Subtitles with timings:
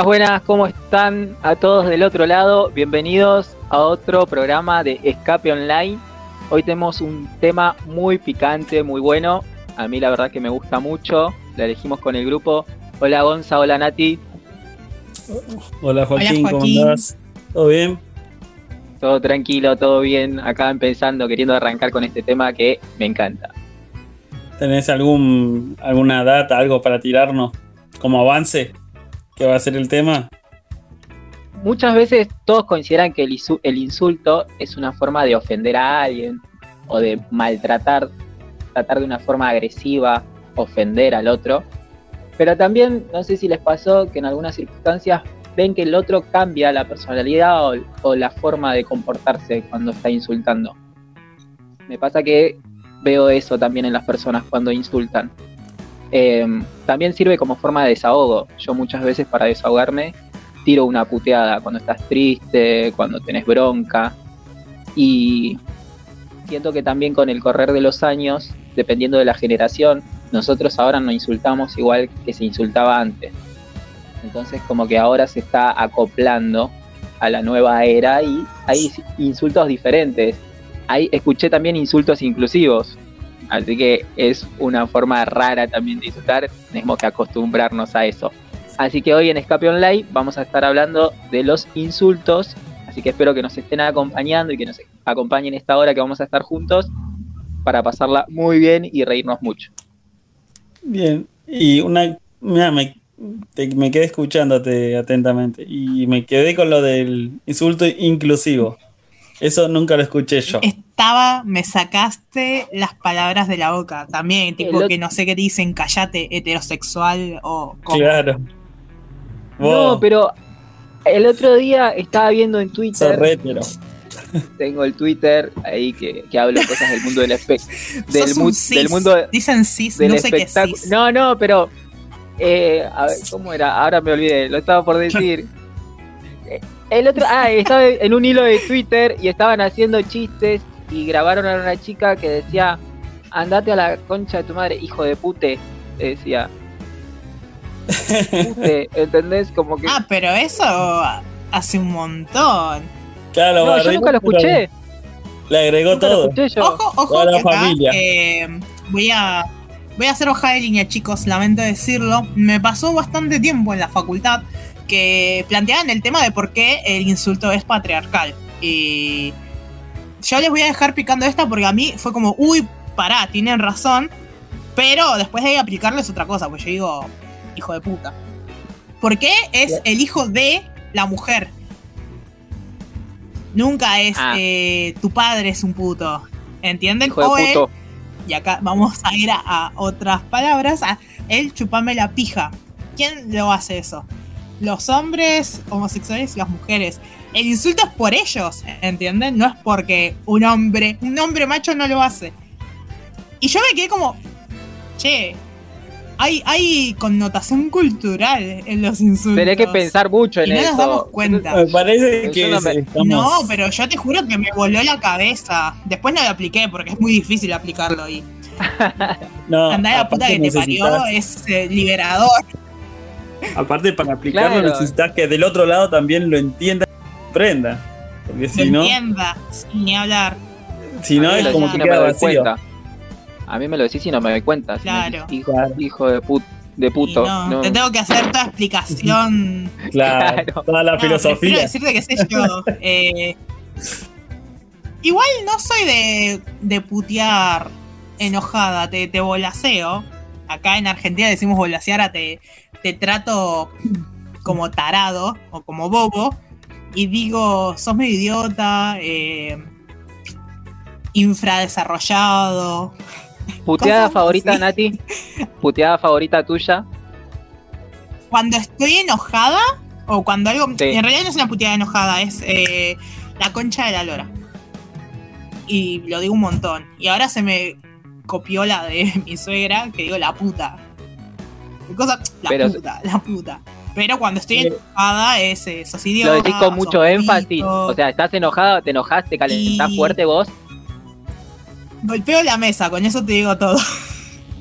[0.00, 2.70] Buenas, buenas, ¿cómo están a todos del otro lado?
[2.70, 5.98] Bienvenidos a otro programa de Escape Online.
[6.48, 9.44] Hoy tenemos un tema muy picante, muy bueno.
[9.76, 11.34] A mí la verdad que me gusta mucho.
[11.58, 12.64] La elegimos con el grupo.
[12.98, 14.18] Hola Gonza, hola Nati.
[15.82, 17.18] Hola Joaquín, ¿cómo andás?
[17.52, 17.98] ¿Todo bien?
[19.00, 20.40] Todo tranquilo, todo bien.
[20.40, 23.50] Acá empezando, queriendo arrancar con este tema que me encanta.
[24.58, 27.52] ¿Tenés algún, alguna data, algo para tirarnos
[28.00, 28.72] como avance?
[29.40, 30.28] ¿Qué va a ser el tema?
[31.64, 36.42] Muchas veces todos consideran que el, insulto es una forma de ofender a alguien
[36.88, 38.10] o de maltratar,
[38.74, 40.22] tratar de una forma agresiva,
[40.56, 41.64] ofender al otro.
[42.36, 45.22] Pero también, no sé si les pasó que en algunas circunstancias
[45.56, 50.76] ven que el otro cambia la personalidad o, la forma de comportarse cuando está insultando.
[51.88, 52.58] Me pasa que
[53.02, 55.30] veo eso también en las personas cuando insultan.
[56.12, 58.48] Em, también sirve como forma de desahogo.
[58.58, 60.14] Yo muchas veces para desahogarme
[60.64, 64.12] tiro una puteada cuando estás triste, cuando tenés bronca.
[64.96, 65.58] Y
[66.46, 70.02] siento que también con el correr de los años, dependiendo de la generación,
[70.32, 73.32] nosotros ahora no insultamos igual que se insultaba antes.
[74.24, 76.70] Entonces como que ahora se está acoplando
[77.20, 80.36] a la nueva era y hay insultos diferentes.
[80.88, 82.98] Ahí escuché también insultos inclusivos.
[83.50, 86.48] Así que es una forma rara también de insultar.
[86.72, 88.30] Tenemos que acostumbrarnos a eso.
[88.78, 92.54] Así que hoy en Escape Online vamos a estar hablando de los insultos.
[92.86, 96.20] Así que espero que nos estén acompañando y que nos acompañen esta hora que vamos
[96.20, 96.88] a estar juntos
[97.64, 99.70] para pasarla muy bien y reírnos mucho.
[100.82, 102.16] Bien, y una.
[102.40, 102.94] Mira, me
[103.90, 108.78] quedé escuchándote atentamente y me quedé con lo del insulto inclusivo.
[109.40, 110.60] Eso nunca lo escuché yo.
[110.62, 114.06] Estaba, me sacaste las palabras de la boca.
[114.10, 117.76] También, tipo que no sé qué dicen, callate, heterosexual o.
[117.82, 118.38] Claro.
[119.58, 120.32] No, pero
[121.04, 123.18] el otro día estaba viendo en Twitter.
[124.58, 128.04] Tengo el Twitter ahí que, que hablo cosas del mundo del espectáculo.
[128.68, 129.16] Del, mundo.
[129.32, 130.88] Dicen cis, no sé qué cis.
[130.88, 131.68] No, no, pero.
[132.38, 133.82] Eh, a ver, ¿cómo era?
[133.82, 135.46] Ahora me olvidé, lo estaba por decir.
[136.90, 141.46] El otro, ah, estaba en un hilo de Twitter y estaban haciendo chistes y grabaron
[141.46, 142.78] a una chica que decía,
[143.30, 145.58] andate a la concha de tu madre, hijo de pute,
[145.98, 146.50] decía.
[148.94, 149.52] ¿entendés?
[149.52, 149.86] Como que...
[149.88, 150.64] Ah, pero eso
[151.52, 152.82] hace un montón.
[153.32, 154.68] Claro, no, yo nunca lo escuché.
[155.48, 156.30] Le agregó todo.
[156.58, 157.90] Ojo, ojo, la familia.
[157.94, 158.48] Eh,
[158.90, 159.44] voy a
[159.96, 162.26] voy a hacer hoja de línea, chicos, lamento decirlo.
[162.34, 164.42] Me pasó bastante tiempo en la facultad
[164.90, 168.34] que planteaban el tema de por qué el insulto es patriarcal.
[168.60, 169.32] Y
[170.20, 173.60] yo les voy a dejar picando esta porque a mí fue como, uy, pará, tienen
[173.60, 174.10] razón.
[174.74, 177.06] Pero después de aplicarles otra cosa, pues yo digo,
[177.54, 178.12] hijo de puta.
[179.00, 180.62] ¿Por qué es el hijo de
[180.92, 181.50] la mujer?
[183.54, 184.34] Nunca es ah.
[184.36, 186.22] eh, tu padre es un puto.
[186.62, 187.08] ¿Entienden?
[187.10, 187.70] Hijo de puto.
[188.26, 190.82] y acá vamos a ir a, otras palabras.
[190.82, 192.50] A él chupame la pija.
[192.96, 194.04] ¿Quién lo hace eso?
[194.60, 197.00] Los hombres homosexuales y las mujeres.
[197.32, 199.38] El insulto es por ellos, ¿entienden?
[199.38, 202.32] No es porque un hombre, un hombre macho no lo hace.
[203.40, 204.16] Y yo me quedé como,
[204.98, 205.34] che,
[206.20, 209.36] hay, connotación cultural en los insultos.
[209.36, 211.54] Tenés que pensar mucho en y no nos damos cuenta.
[211.54, 212.58] Me parece que.
[213.04, 215.74] No, pero yo te juro que me voló la cabeza.
[215.84, 218.22] Después no lo apliqué porque es muy difícil aplicarlo ahí.
[219.48, 222.44] no, Andar a la puta que te parió es eh, liberador.
[223.56, 227.78] Aparte, para aplicarlo necesitas que del otro lado también lo entienda y prenda.
[228.26, 228.82] Porque si no.
[228.82, 230.36] Entienda, sin ni hablar.
[231.02, 232.44] Si no, es como que queda vacío.
[233.46, 234.78] A mí me lo decís y no me doy cuenta.
[234.78, 235.26] Claro.
[235.30, 236.20] hijo, hijo de,
[236.76, 237.26] de puto.
[237.26, 239.70] No, Te tengo que hacer toda explicación.
[239.90, 241.38] claro, toda la filosofía.
[241.40, 242.62] Quiero decirte que sé yo.
[242.80, 243.36] Eh,
[245.02, 247.68] igual no soy de, de putear
[248.20, 250.04] enojada, te, te volaseo.
[250.50, 252.40] Acá en Argentina decimos volasear a te,
[252.82, 253.70] te trato
[254.42, 256.36] como tarado o como bobo.
[256.94, 259.64] Y digo, sos medio idiota, eh,
[261.12, 262.92] infradesarrollado,
[263.64, 264.98] ¿Puteada favorita, Nati?
[265.60, 266.84] ¿Puteada favorita tuya?
[268.28, 269.60] Cuando estoy enojada
[270.06, 270.66] o cuando algo.
[270.78, 272.96] En realidad no es una puteada enojada, es eh,
[273.38, 274.30] la concha de la lora.
[275.66, 276.86] Y lo digo un montón.
[276.98, 277.76] Y ahora se me
[278.30, 280.76] copió la de mi suegra, que digo la puta.
[281.96, 283.60] Cosa, la puta, la puta.
[283.96, 285.98] Pero cuando estoy enojada es eso.
[286.24, 287.64] Lo decís con mucho énfasis.
[287.64, 290.46] O sea, estás enojada, te enojaste, calentás fuerte vos
[292.04, 293.76] Golpeo la mesa, con eso te digo todo.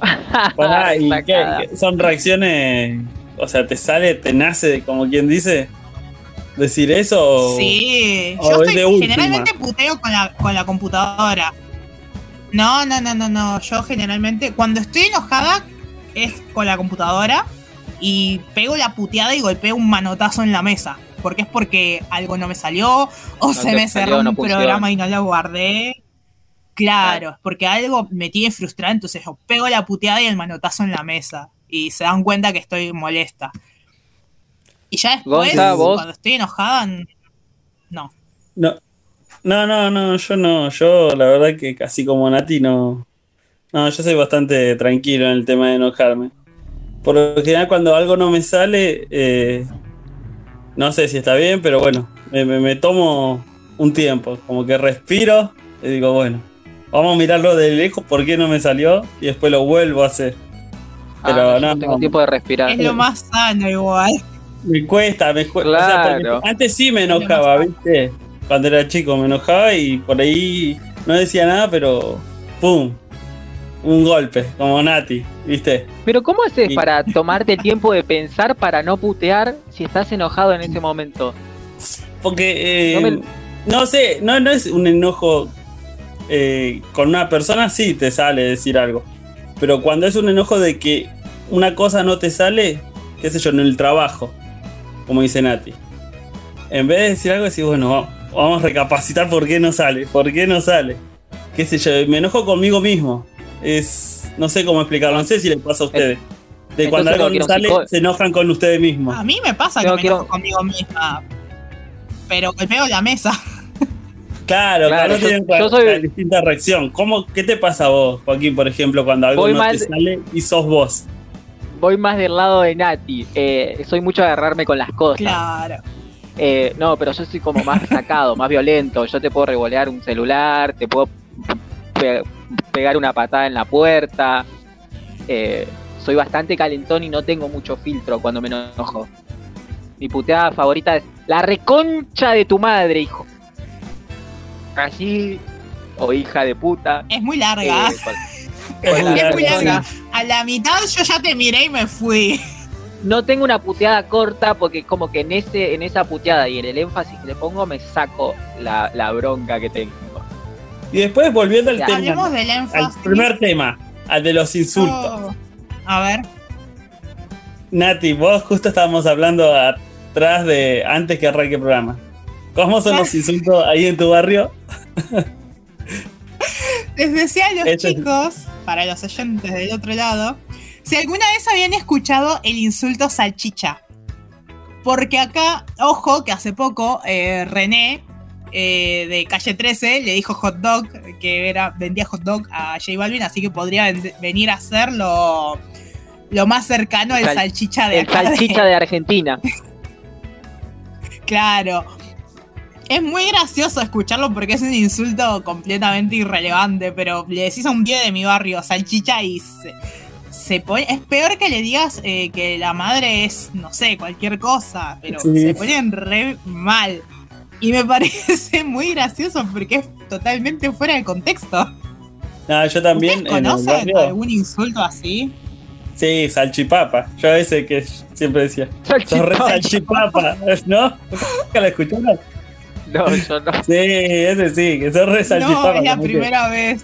[1.00, 3.02] ¿y qué, son reacciones
[3.38, 5.70] o sea, te sale, te nace, como quien dice,
[6.58, 7.56] decir eso?
[7.56, 11.54] sí, yo estoy, generalmente puteo con la, con la computadora.
[12.52, 13.60] No, no, no, no, no.
[13.62, 15.64] Yo generalmente, cuando estoy enojada,
[16.16, 17.46] es con la computadora
[18.00, 20.98] y pego la puteada y golpeo un manotazo en la mesa.
[21.22, 23.10] Porque es porque algo no me salió
[23.40, 26.04] o se me cerró un programa y no lo guardé.
[26.74, 30.92] Claro, porque algo me tiene frustrada, entonces yo pego la puteada y el manotazo en
[30.92, 31.50] la mesa.
[31.68, 33.52] Y se dan cuenta que estoy molesta.
[34.90, 36.88] Y ya después, cuando estoy enojada,
[37.90, 38.14] no.
[38.56, 38.76] No,
[39.44, 40.70] no, no, no, yo no.
[40.70, 43.06] Yo la verdad que casi como Nati no.
[43.72, 46.32] No, yo soy bastante tranquilo en el tema de enojarme.
[47.04, 49.66] Por lo general cuando algo no me sale, eh,
[50.76, 53.44] no sé si está bien, pero bueno, me, tomo
[53.78, 55.54] un tiempo, como que respiro
[55.84, 56.42] y digo, bueno,
[56.92, 59.04] vamos a mirarlo de lejos, ¿por qué no me salió?
[59.22, 60.36] Y después lo vuelvo a hacer.
[61.24, 62.72] Pero ah, no, no, tengo tiempo de respirar.
[62.72, 64.12] Es lo más sano igual.
[64.64, 66.40] Me cuesta, me cuesta.
[66.44, 68.12] antes sí me enojaba, ¿viste?
[68.50, 72.18] Cuando era chico me enojaba y por ahí no decía nada, pero
[72.60, 72.92] ¡pum!
[73.84, 75.86] Un golpe, como Nati, ¿viste?
[76.04, 80.52] Pero ¿cómo haces para tomarte el tiempo de pensar para no putear si estás enojado
[80.54, 81.36] en ese momento?
[82.24, 83.22] Porque, eh,
[83.68, 85.48] no, sé, no, no es un enojo
[86.28, 89.04] eh, con una persona, sí te sale decir algo.
[89.60, 91.08] Pero cuando es un enojo de que
[91.52, 92.80] una cosa no te sale,
[93.22, 94.34] qué sé yo, en el trabajo,
[95.06, 95.72] como dice Nati.
[96.72, 100.32] En vez de decir algo, decís, bueno, vamos a recapacitar por qué no sale, por
[100.32, 100.98] qué no sale.
[101.56, 103.26] Qué sé yo, me enojo conmigo mismo.
[103.62, 106.20] Es, no sé cómo explicarlo, no sé si les pasa a ustedes.
[106.78, 109.18] De cuando algo no sale, se enojan con ustedes mismos.
[109.18, 111.24] A mí me pasa que me enojo conmigo misma.
[112.28, 113.32] Pero golpeo la mesa.
[114.46, 116.02] Claro, claro, no tienen yo soy...
[116.02, 116.90] distinta reacción.
[116.90, 120.42] ¿Cómo, ¿Qué te pasa a vos, Joaquín, por ejemplo, cuando algo no te sale y
[120.42, 121.06] sos vos?
[121.80, 123.26] voy más del lado de Nati.
[123.34, 125.18] Eh, soy mucho a agarrarme con las cosas.
[125.18, 125.78] Claro.
[126.42, 129.06] Eh, no, pero yo soy como más sacado, más violento.
[129.06, 131.10] Yo te puedo revolear un celular, te puedo
[132.72, 134.46] pegar una patada en la puerta.
[135.28, 135.68] Eh,
[136.02, 139.06] soy bastante calentón y no tengo mucho filtro cuando me enojo.
[140.00, 143.26] Mi puteada favorita es la reconcha de tu madre, hijo.
[144.78, 145.42] Así,
[145.98, 147.04] o hija de puta.
[147.10, 147.90] Es muy larga.
[148.82, 149.84] es muy larga.
[150.14, 152.40] A la mitad yo ya te miré y me fui.
[153.04, 156.66] No tengo una puteada corta porque como que en ese en esa puteada y en
[156.66, 159.94] el énfasis que le pongo me saco la, bronca que tengo.
[160.92, 162.26] Y después volviendo al tema,
[162.74, 165.22] al primer tema, al de los insultos.
[165.22, 165.36] Oh.
[165.86, 166.22] A ver.
[167.72, 171.98] Nati, vos justo estábamos hablando atrás de antes que arranque el programa.
[172.54, 174.52] ¿Cómo son los insultos ahí en tu barrio?
[176.98, 178.36] Les decía a los chicos
[178.66, 180.38] para los oyentes del otro lado,
[180.90, 183.82] si alguna vez habían escuchado el insulto salchicha.
[184.84, 188.04] Porque acá, ojo, que hace poco eh, René
[188.52, 190.88] eh, de calle 13 le dijo hot dog,
[191.20, 195.60] que era, vendía hot dog a J Balvin, así que podría venir a ser lo,
[196.48, 199.40] más cercano al salchicha de El salchicha de Argentina.
[201.28, 201.86] claro.
[202.88, 207.84] Es muy gracioso escucharlo porque es un insulto completamente irrelevante, pero le decís a un
[207.84, 209.76] pie de mi barrio salchicha y se,
[210.66, 210.86] pone.
[210.90, 215.20] Es peor que le digas eh, que la madre es, no sé, cualquier cosa, pero
[215.20, 217.02] se ponen re mal.
[217.60, 221.72] Y me parece muy gracioso porque es totalmente fuera de contexto.
[222.48, 223.26] No, yo también.
[223.26, 225.32] ¿Conocen algún insulto así?
[225.96, 227.08] Sí, salchipapa.
[227.18, 228.70] Yo a veces que siempre decía.
[228.84, 229.50] Salchipapa.
[229.50, 230.98] salchipapa, ¿no?
[231.12, 232.20] ¿Nunca la escucharon?
[232.88, 233.52] No, yo no.
[233.64, 236.84] Sí, ese sí, que son re No, es la primera vez.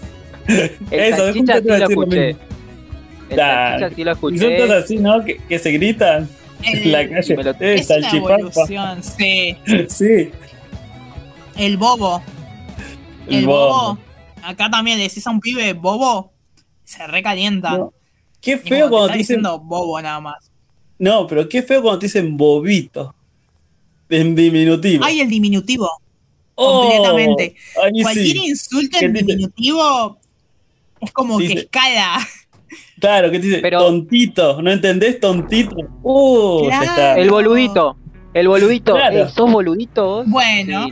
[0.91, 2.35] Eso, sí lo escuché.
[3.29, 4.59] El sí lo escuché.
[4.59, 5.23] Son así, ¿no?
[5.23, 6.29] Que, que se gritan
[6.63, 7.35] en la calle.
[7.35, 7.51] Lo...
[7.51, 9.57] Eh, es una evolución, sí.
[9.89, 10.31] sí.
[11.57, 12.21] El bobo.
[13.27, 13.97] El, bobo.
[14.43, 16.31] Acá también le decís a un pibe bobo,
[16.83, 17.89] se recalienta.
[18.41, 19.41] Qué feo cuando te dicen.
[19.41, 20.51] bobo nada más.
[20.99, 23.15] No, pero qué feo cuando te dicen bobito.
[24.07, 25.03] En diminutivo.
[25.03, 25.89] Ay, el diminutivo.
[26.53, 27.55] Oh, completamente.
[28.01, 30.17] Cualquier insulto en diminutivo
[31.01, 32.19] es como que escala.
[32.99, 35.19] Claro, que te dice tontito, ¿no entendés?
[35.19, 35.75] Tontito.
[36.01, 36.69] Uh,
[37.17, 37.97] El boludito.
[38.33, 38.93] El boludito.
[38.93, 39.29] Claro.
[39.29, 40.23] ¿Sos boludito?
[40.25, 40.87] Bueno,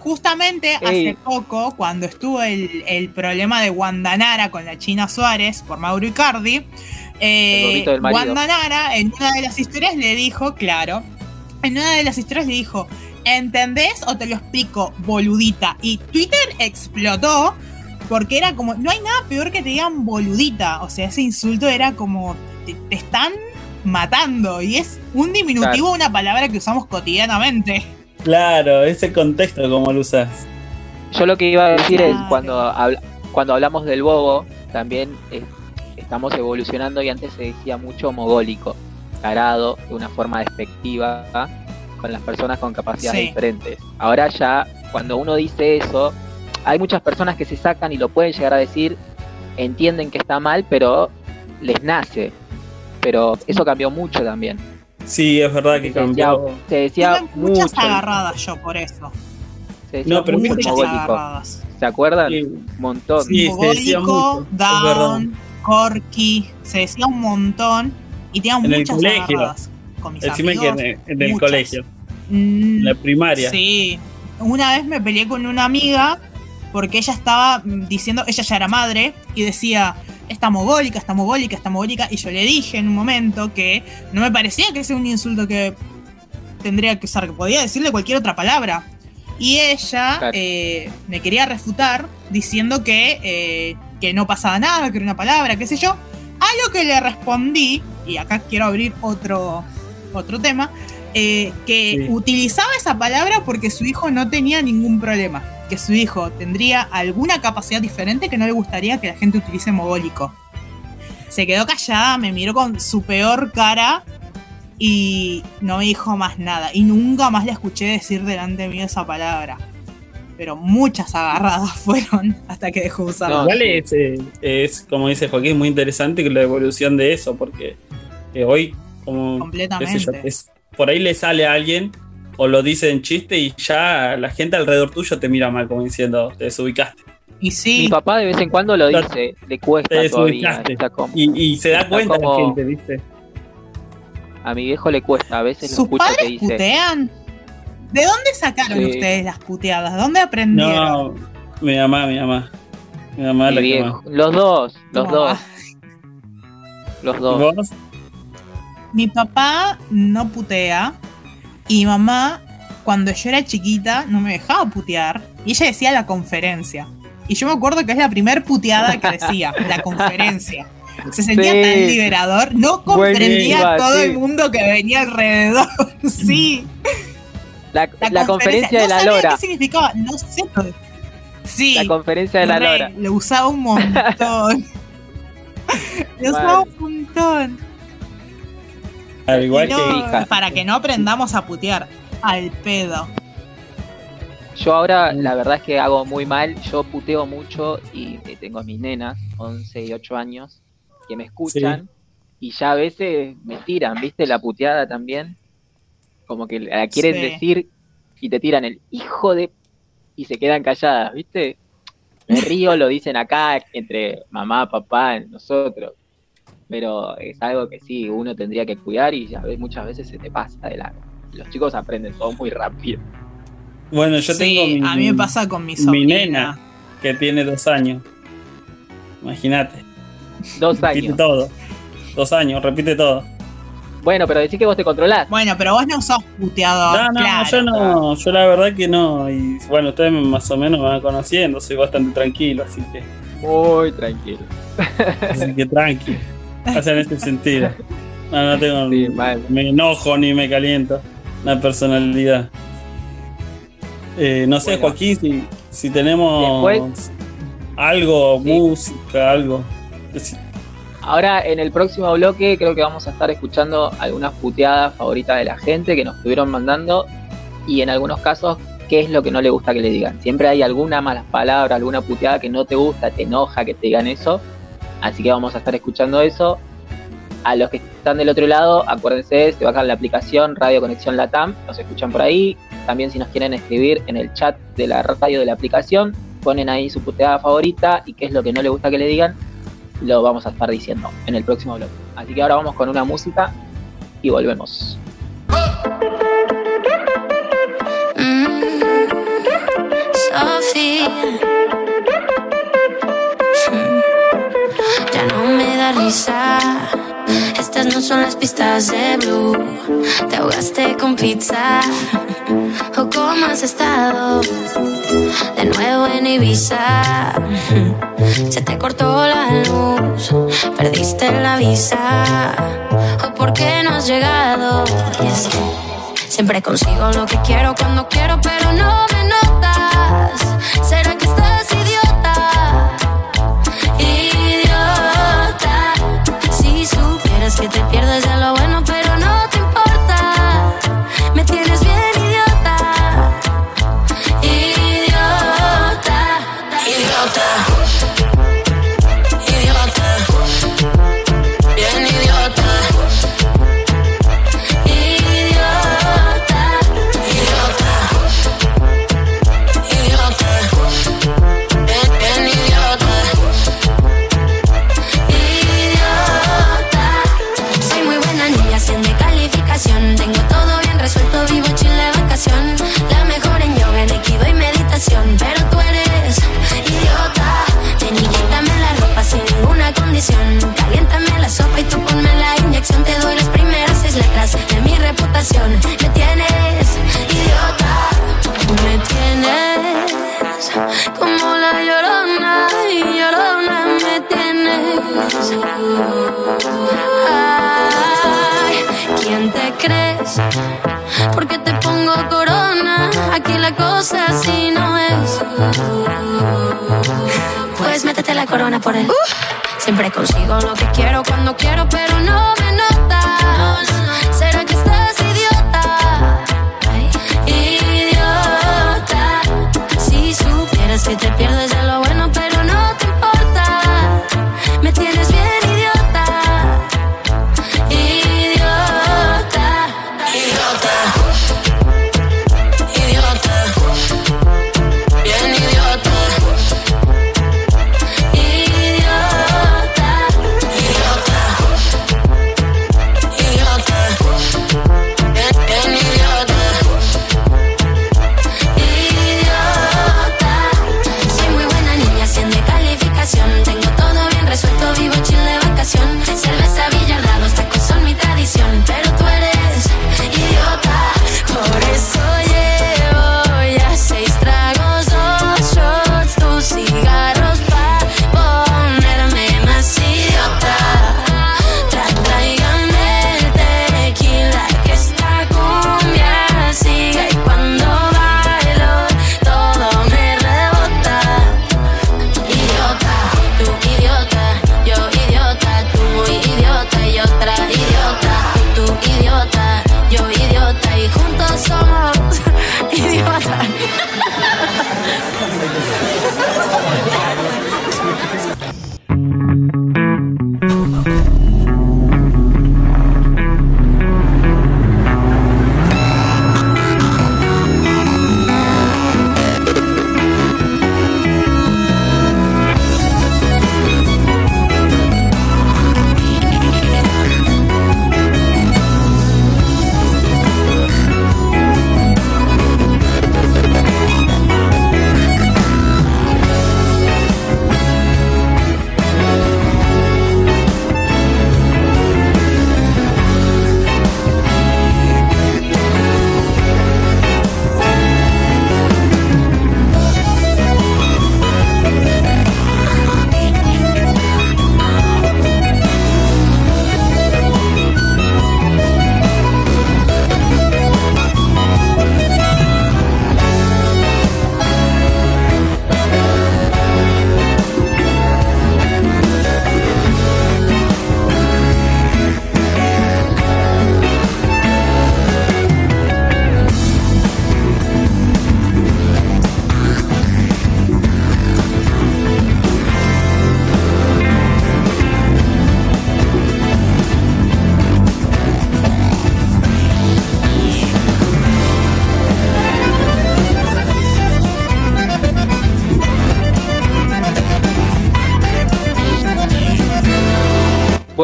[0.00, 6.06] justamente hace poco, cuando estuvo el, problema de Guandanara con la China Suárez por Mauro
[6.06, 6.64] Icardi,
[7.20, 11.02] eh, Guandanara en una de las historias le dijo, claro,
[11.62, 12.88] en una de las historias le dijo,
[13.24, 15.76] ¿entendés o te lo explico, boludita?
[15.82, 17.54] Y Twitter explotó
[18.08, 20.82] porque era como, no hay nada peor que te digan boludita.
[20.82, 23.32] O sea, ese insulto era como, te, están
[23.84, 24.62] matando.
[24.62, 27.84] Y es un diminutivo una palabra que usamos cotidianamente.
[28.22, 30.28] Claro, ese contexto como lo usas.
[31.12, 32.74] Yo lo que iba a decir es cuando,
[33.32, 35.16] cuando hablamos del bobo, también
[35.96, 38.76] estamos evolucionando y antes se decía mucho mogólico,
[39.22, 41.24] tarado, de una forma despectiva
[42.00, 43.78] con las personas con capacidades diferentes.
[43.98, 46.12] Ahora ya, cuando uno dice eso,
[46.66, 48.96] hay muchas personas que se sacan y lo pueden llegar a decir,
[49.56, 51.10] entienden que está mal, pero
[51.62, 52.32] les nace.
[53.00, 54.58] Pero eso cambió mucho también.
[55.04, 56.50] Sí, es verdad que cambió.
[56.68, 59.12] se decía muchas agarradas yo por eso.
[59.92, 61.62] Se decía no, pero muchas agarradas.
[61.78, 62.32] ¿Se acuerdan?
[62.32, 63.22] Un montón.
[63.22, 64.44] Sí, se decía mucho.
[64.50, 67.92] Down, Corky, se decía un montón
[68.32, 69.70] y tenía muchas agarradas.
[70.00, 71.84] Con mis amigos, que en el, colegio.
[72.28, 73.50] En la primaria.
[73.50, 74.00] Sí.
[74.40, 76.18] Una vez me peleé con una amiga
[76.72, 79.96] porque ella estaba diciendo, ella ya era madre y decía,
[80.28, 82.08] está mogólica, está mogólica, está mogólica.
[82.10, 83.82] Y yo le dije en un momento que
[84.12, 85.74] no me parecía que sea un insulto que
[86.62, 88.84] tendría que usar, que podía decirle cualquier otra palabra.
[89.38, 95.04] Y ella eh, me quería refutar diciendo que, eh, que no pasaba nada, que era
[95.04, 95.90] una palabra, qué sé yo.
[95.90, 99.64] A lo que le respondí, y acá quiero abrir otro,
[100.12, 100.70] otro tema,
[101.18, 106.30] eh, que utilizaba esa palabra porque su hijo no tenía ningún problema que su hijo
[106.30, 110.34] tendría alguna capacidad diferente que no le gustaría que la gente utilice mogólico.
[111.28, 114.04] Se quedó callada, me miró con su peor cara
[114.78, 116.70] y no me dijo más nada.
[116.72, 119.58] Y nunca más le escuché decir delante mío esa palabra.
[120.36, 123.42] Pero muchas agarradas fueron hasta que dejó usarla.
[123.42, 127.76] igual eh, es, como dice Joaquín, muy interesante la evolución de eso, porque
[128.34, 129.38] eh, hoy, como.
[129.38, 130.30] Completamente.
[130.76, 131.92] Por ahí le sale a alguien
[132.36, 135.82] o lo dice en chiste y ya la gente alrededor tuyo te mira mal, como
[135.82, 137.02] diciendo, te desubicaste.
[137.40, 137.82] Y sí.
[137.82, 140.62] Mi papá de vez en cuando lo dice, le cuesta todavía.
[141.14, 143.00] y, se da cuenta la gente, ¿viste?
[144.44, 146.46] A mi viejo le cuesta, a veces ¿Sus lo padres que dice.
[146.46, 147.10] putean?
[147.92, 149.96] ¿De dónde sacaron ustedes las puteadas?
[149.96, 150.74] ¿Dónde aprendieron?
[150.74, 151.14] No,
[151.60, 152.50] mi mamá, mi mamá.
[153.16, 154.02] Mi mamá la viejo.
[154.06, 155.38] Los dos, los dos.
[157.02, 157.70] Los dos.
[158.96, 160.94] Mi papá no putea,
[161.68, 162.40] y mi mamá,
[162.82, 165.20] cuando yo era chiquita, no me dejaba putear.
[165.44, 166.88] Y ella decía la conferencia.
[167.28, 170.66] Y yo me acuerdo que es la primer puteada que decía, la conferencia.
[171.12, 175.68] Se sentía tan liberador, no comprendía a todo el mundo que venía alrededor.
[176.08, 176.66] sí.
[177.74, 177.90] La,
[178.24, 179.28] conferencia, de la no Lora.
[179.32, 179.92] ¿Qué significaba?
[179.94, 180.42] No sé.
[181.44, 181.74] Sí.
[181.74, 182.90] La conferencia de la Lora.
[182.96, 184.64] Lo usaba un montón.
[186.18, 187.66] lo usaba un montón.
[189.26, 191.88] Al igual que Para que no aprendamos a putear.
[192.22, 193.06] Al pedo.
[194.56, 198.62] Yo ahora la verdad es que hago muy mal, yo puteo mucho y tengo a
[198.62, 200.62] mis nenas, 11 y 8 años,
[201.08, 201.88] que me escuchan
[202.40, 204.26] y ya a veces me tiran, ¿viste?
[204.26, 205.36] La puteada también.
[206.26, 207.68] Como que la quieren decir
[208.20, 209.50] y te tiran el hijo de...
[210.16, 211.58] y se quedan calladas, ¿viste?
[212.26, 215.92] Me río, lo dicen acá entre mamá, papá, nosotros
[216.68, 220.18] pero es algo que sí, uno tendría que cuidar y ya ves, muchas veces se
[220.18, 221.00] te pasa de largo.
[221.32, 223.00] Los chicos aprenden todo muy rápido.
[223.90, 226.58] Bueno, yo tengo a mí me pasa con mi Mi nena,
[227.00, 228.02] que tiene dos años.
[229.22, 229.84] Imagínate.
[230.58, 230.94] Dos años.
[230.96, 231.48] Repite todo.
[232.16, 233.24] Dos años, repite todo.
[234.02, 235.28] Bueno, pero decís que vos te controlás.
[235.28, 237.12] Bueno, pero vos no sos puteador.
[237.12, 239.28] No, no, yo no, yo la verdad que no.
[239.28, 243.02] Y bueno, ustedes más o menos me van conociendo, soy bastante tranquilo, así que.
[243.40, 244.40] Muy tranquilo.
[245.28, 246.18] Así que tranquilo.
[246.66, 247.70] O sea, en este sentido.
[248.30, 248.88] No, no tengo.
[249.48, 251.00] Me enojo ni me caliento.
[251.44, 252.50] La personalidad.
[254.18, 257.10] Eh, no sé, Joaquín, si, si tenemos
[257.76, 259.62] algo, música, algo.
[261.02, 265.44] Ahora en el próximo bloque creo que vamos a estar escuchando algunas puteadas favoritas de
[265.44, 267.06] la gente que nos estuvieron mandando
[267.68, 268.58] y en algunos casos
[268.88, 270.20] qué es lo que no le gusta que le digan.
[270.22, 273.88] Siempre hay alguna mala palabra, alguna puteada que no te gusta, te enoja que te
[273.88, 274.40] digan eso
[275.00, 276.58] Así que vamos a estar escuchando eso.
[277.44, 281.54] A los que están del otro lado, acuérdense, se bajan la aplicación Radio Conexión Latam,
[281.66, 282.56] nos escuchan por ahí.
[282.86, 286.12] También si nos quieren escribir en el chat de la radio de la aplicación,
[286.42, 289.06] ponen ahí su puteada favorita y qué es lo que no le gusta que le
[289.06, 289.36] digan,
[290.00, 291.88] lo vamos a estar diciendo en el próximo blog.
[292.16, 293.52] Así que ahora vamos con una música
[294.22, 294.98] y volvemos.
[306.06, 309.56] Estas no son las pistas de Blue.
[310.30, 311.80] Te ahogaste con pizza.
[312.96, 314.40] ¿O cómo has estado?
[315.56, 317.32] de nuevo en Ibiza.
[318.50, 320.32] Se te cortó la luz,
[320.76, 322.54] perdiste la visa.
[323.24, 324.84] ¿O por qué no has llegado?
[326.28, 330.40] siempre consigo lo que quiero cuando quiero, pero no me notas.
[330.88, 331.75] ¿Será que estás
[397.28, 398.84] Ay,
[399.22, 400.40] ¿quién te crees?
[401.32, 403.10] Porque te pongo corona.
[403.32, 405.40] Aquí la cosa así no es.
[407.78, 409.08] Pues métete la corona por él.
[409.78, 412.95] Siempre consigo lo que quiero cuando quiero, pero no me notas.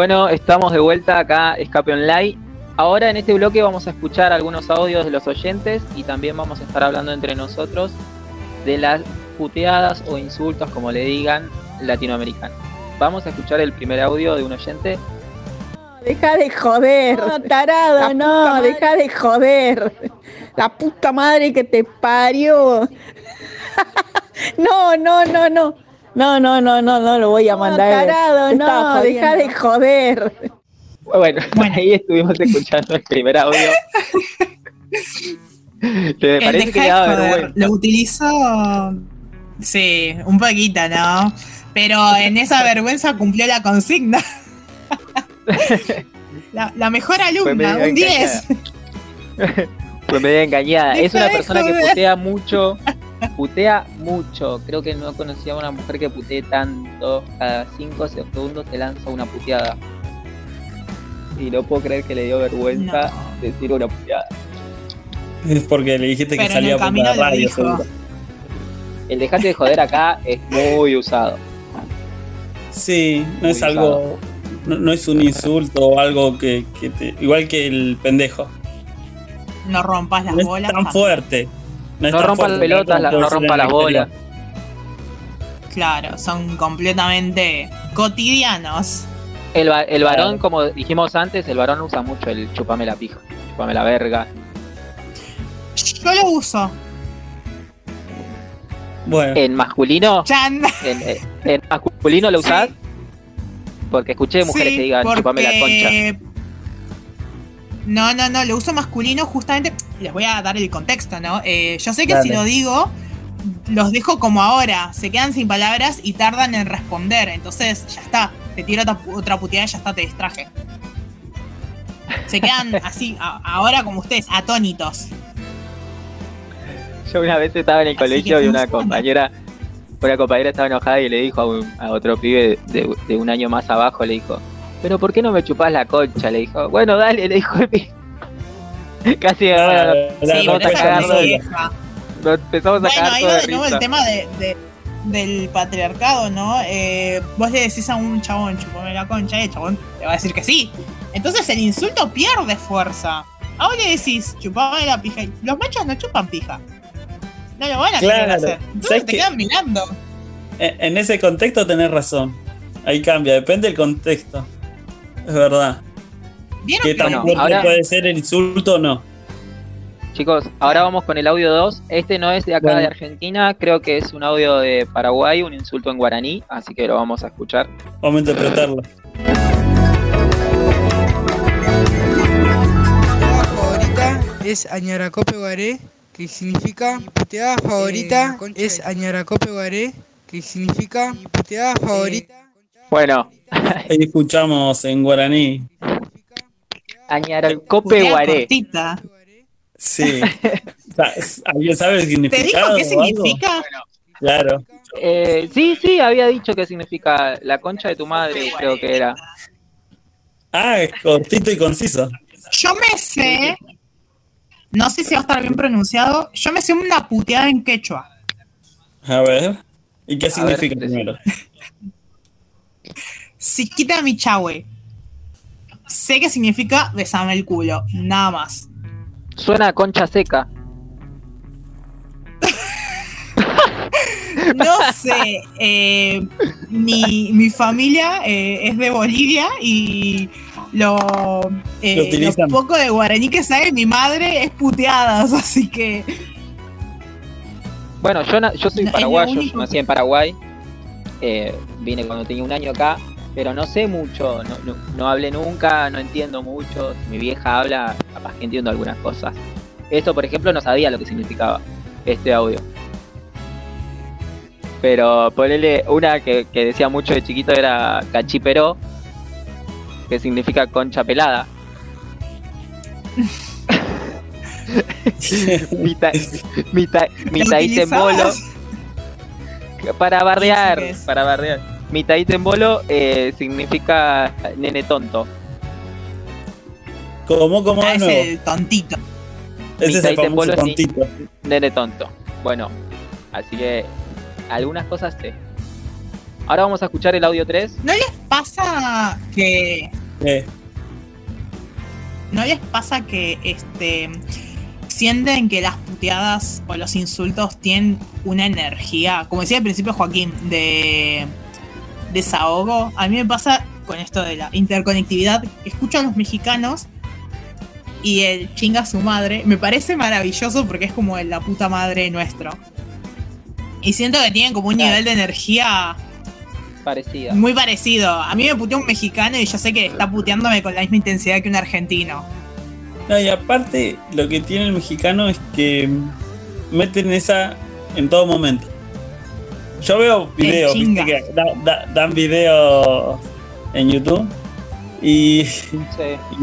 [0.03, 2.37] Bueno, estamos de vuelta acá, Escape Online.
[2.77, 6.61] Ahora en este bloque vamos a escuchar algunos audios de los oyentes y también vamos
[6.61, 7.93] a estar hablando entre nosotros
[8.65, 9.03] de las
[9.39, 11.49] puteadas o insultos, como le digan,
[11.81, 12.59] latinoamericanos.
[12.99, 14.99] Vamos a escuchar el primer audio de un oyente.
[16.05, 17.19] Deja de joder.
[17.21, 19.93] No, tarado, no, deja de joder.
[20.57, 22.89] La puta madre que te parió.
[24.59, 25.92] no, no, no, no.
[26.15, 28.07] No, no, no, no, no lo voy a mandar.
[28.07, 30.33] Tarado, no, deja de joder.
[31.05, 31.43] Bueno,
[31.75, 33.59] ahí estuvimos escuchando el primer audio.
[36.21, 37.53] ¿Te parece que vergüenza?
[37.57, 38.95] Lo utilizo.
[39.61, 41.33] Sí, un poquito, ¿no?
[41.75, 44.21] Pero en esa vergüenza cumplió la consigna.
[46.53, 48.45] la, mejor alumna, un 10.
[50.07, 50.95] Fue medio engañada.
[50.95, 52.79] es una persona que putea mucho.
[53.37, 54.61] Putea mucho.
[54.67, 57.25] Creo que no conocía a una mujer que putee tanto.
[57.39, 59.77] Cada 5 segundos te lanza una puteada.
[61.39, 64.27] Y no puedo creer que le dio vergüenza decir una puteada.
[65.49, 67.49] Es porque le dijiste que salía por la radio,
[69.09, 71.37] El dejate de joder acá es muy usado.
[72.71, 74.19] Sí, no es algo.
[74.67, 76.65] No, es un insulto o algo que,
[76.99, 77.15] te.
[77.21, 78.49] Igual que el pendejo.
[79.69, 80.71] No rompas las no bolas.
[80.71, 81.49] Es tan fuerte.
[82.11, 84.09] No, rompas las pelotas, no rompas las bolas.
[85.73, 89.05] Claro, son completamente cotidianos.
[89.55, 93.19] El, el varón, como dijimos antes, el varón usa mucho el chupame la pija,
[93.51, 94.27] chupame la verga.
[95.77, 96.71] Yo lo uso.
[99.07, 99.35] Bueno.
[99.37, 100.25] En masculino.
[100.85, 102.71] En, en, masculino lo usás.
[103.91, 106.32] Porque escuché mujeres que digan chupame la concha.
[107.87, 109.73] No, no, no, lo uso masculino justamente.
[110.01, 111.41] Les voy a dar el contexto, ¿no?
[111.45, 112.91] Eh, yo sé que si lo digo,
[113.69, 114.93] los dejo como ahora.
[114.93, 117.29] Se quedan sin palabras y tardan en responder.
[117.29, 118.31] Entonces, ya está.
[118.55, 118.83] Te tiro
[119.15, 120.49] otra, puteada y ya está, te distraje.
[122.27, 125.09] Se quedan así, ahora como ustedes, atónitos.
[127.13, 129.31] Yo una vez estaba en el colegio y una compañera,
[130.01, 134.05] una compañera estaba enojada y le dijo a, otro pibe de, un año más abajo,
[134.07, 134.41] le dijo,
[134.83, 136.31] pero ¿por qué no me chupás la concha?
[136.31, 137.89] Le dijo, bueno, dale, le dijo el
[139.19, 141.03] Casi bueno, empezamos a cagar
[142.25, 144.57] empezamos a bueno, ahí de nuevo el tema de,
[145.07, 146.61] del patriarcado, ¿no?
[146.67, 150.13] Eh, vos le decís a un chabón, chupame la concha, y el chabón te va
[150.13, 150.71] a decir que sí.
[151.13, 153.25] Entonces el insulto pierde fuerza.
[153.59, 155.23] Ahora le decís, chupame la pija.
[155.43, 156.61] Los machos no chupan pija.
[157.59, 158.35] No lo van a claro.
[158.35, 158.59] hacer.
[158.73, 159.83] Entonces te quedan mirando.
[160.59, 162.35] En ese contexto tenés razón.
[162.85, 164.47] Ahí cambia, depende del contexto.
[165.27, 165.81] Es verdad.
[166.83, 169.03] ¿Qué tan fuerte puede ser el insulto o no?
[170.13, 171.83] Chicos, ahora vamos con el audio 2.
[171.89, 175.55] Este no es de acá de Argentina, creo que es un audio de Paraguay, un
[175.55, 177.67] insulto en guaraní, así que lo vamos a escuchar.
[178.01, 178.83] Vamos a interpretarlo.
[183.55, 185.79] favorita es Añaracope Guaré
[186.13, 189.93] que significa mi puteada favorita eh, es Añaracope Guaré,
[190.27, 192.52] que significa mi puteada favorita.
[192.93, 195.67] Bueno, ahí escuchamos en guaraní.
[197.09, 198.47] Añaracope Guaré.
[199.79, 200.21] Sí.
[201.47, 202.77] ¿Alguien sabe el significado?
[202.77, 203.65] ¿Te dijo qué significa?
[204.19, 204.63] claro.
[205.01, 209.15] Eh, sí, sí, había dicho que significa la concha de tu madre, creo que era.
[210.53, 212.11] Ah, es cortito y conciso.
[212.51, 213.57] Yo me sé
[214.71, 216.31] no sé si va a estar bien pronunciado.
[216.35, 218.07] Yo me sé una puteada en quechua.
[219.05, 219.57] A ver.
[220.07, 221.17] ¿Y qué significa primero?
[223.75, 224.65] Quita mi chahue.
[225.87, 228.69] Sé que significa besame el culo, nada más.
[229.37, 230.49] Suena a concha seca.
[234.55, 235.43] no sé.
[235.59, 236.27] Eh,
[236.71, 240.31] mi, mi, familia eh, es de Bolivia y
[240.73, 241.51] lo,
[241.83, 246.05] eh, poco de guaraní que sabe mi madre es puteadas, así que.
[248.01, 250.35] Bueno, yo, yo soy paraguayo, yo nací en Paraguay.
[251.21, 252.99] Eh, vine cuando tenía un año acá,
[253.35, 256.95] pero no sé mucho, no, no, no hablé nunca, no entiendo mucho.
[257.11, 259.35] mi vieja habla, capaz que entiendo algunas cosas.
[259.91, 261.61] Esto, por ejemplo, no sabía lo que significaba
[262.05, 262.59] este audio.
[264.81, 268.77] Pero ponele una que, que decía mucho de chiquito era cachiperó,
[270.09, 271.47] que significa concha pelada.
[276.73, 277.07] mitad
[277.79, 278.33] en bolo.
[279.99, 281.72] Para bardear, para bardear.
[281.93, 285.27] Mitad en bolo eh, significa nene tonto.
[287.29, 288.97] ¿Cómo, cómo ah, Es el tontito.
[289.79, 291.07] Ese es el famoso tontito.
[291.43, 292.09] Nene tonto.
[292.43, 292.71] Bueno,
[293.31, 293.85] así que
[294.49, 295.35] algunas cosas sé.
[296.47, 297.77] Ahora vamos a escuchar el audio 3.
[297.85, 299.91] ¿No les pasa que
[302.33, 304.11] ¿No les pasa que este
[304.89, 310.33] sienten que las puteadas o los insultos tienen una energía, como decía al principio Joaquín,
[310.49, 311.27] de
[312.13, 312.93] desahogo?
[312.97, 315.45] A mí me pasa con esto de la interconectividad.
[315.65, 316.87] Escucho a los mexicanos
[318.03, 322.11] y el chinga a su madre, me parece maravilloso porque es como la puta madre
[322.11, 322.51] nuestro.
[323.81, 325.97] Y siento que tienen como un nivel de energía
[326.85, 327.35] parecido.
[327.35, 328.11] Muy parecido.
[328.11, 330.97] A mí me puteó un mexicano y yo sé que está puteándome con la misma
[330.97, 332.25] intensidad que un argentino.
[333.09, 335.89] No, y aparte, lo que tiene el mexicano es que
[336.71, 337.57] meten esa
[337.97, 338.72] en todo momento.
[339.85, 341.25] Yo veo videos, viste que
[341.93, 343.19] dan videos
[343.75, 344.29] en YouTube
[345.03, 345.45] y,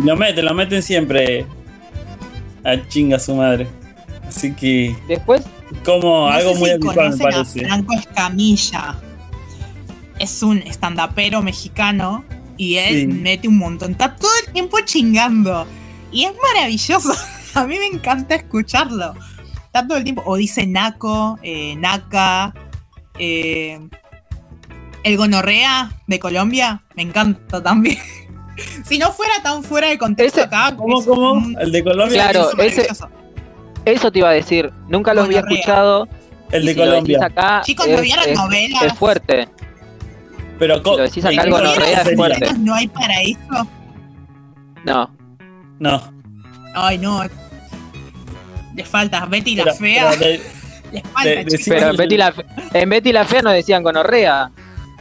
[0.03, 1.45] lo meten, lo meten siempre
[2.63, 3.67] a chinga su madre.
[4.27, 4.95] Así que.
[5.07, 5.43] Después.
[5.85, 7.61] Como algo muy habitual, me parece.
[7.61, 8.99] Franco Escamilla.
[10.17, 12.25] Es un estandapero mexicano
[12.57, 13.91] y él mete un montón.
[13.91, 15.65] Está todo el tiempo chingando.
[16.11, 17.13] Y es maravilloso.
[17.53, 19.13] A mí me encanta escucharlo.
[19.65, 20.23] Está todo el tiempo.
[20.25, 22.53] O dice Naco, eh, Naka.
[23.19, 23.79] Eh,
[25.03, 26.81] el gonorrea de Colombia.
[26.95, 27.97] Me encanta también.
[28.85, 30.73] si no fuera tan fuera de contexto acá.
[30.75, 31.59] ¿Cómo, cómo?
[31.59, 32.29] El de Colombia.
[32.29, 32.87] Claro, ese,
[33.85, 34.71] eso te iba a decir.
[34.87, 36.07] Nunca lo había escuchado.
[36.51, 37.19] El de Colombia.
[37.25, 38.83] acá Chicos, no vieron novelas.
[38.83, 39.47] Es fuerte.
[40.57, 42.53] Pero si lo decís acá, el gonorrea es fuerte.
[42.59, 43.67] ¿No hay paraíso?
[44.83, 45.09] No.
[45.79, 46.13] No.
[46.73, 47.23] Ay, no.
[48.75, 50.11] Le falta Betty la fea.
[50.91, 52.33] Les falta, pero Betty la,
[52.73, 54.51] en Betty la fea no decían gonorrea.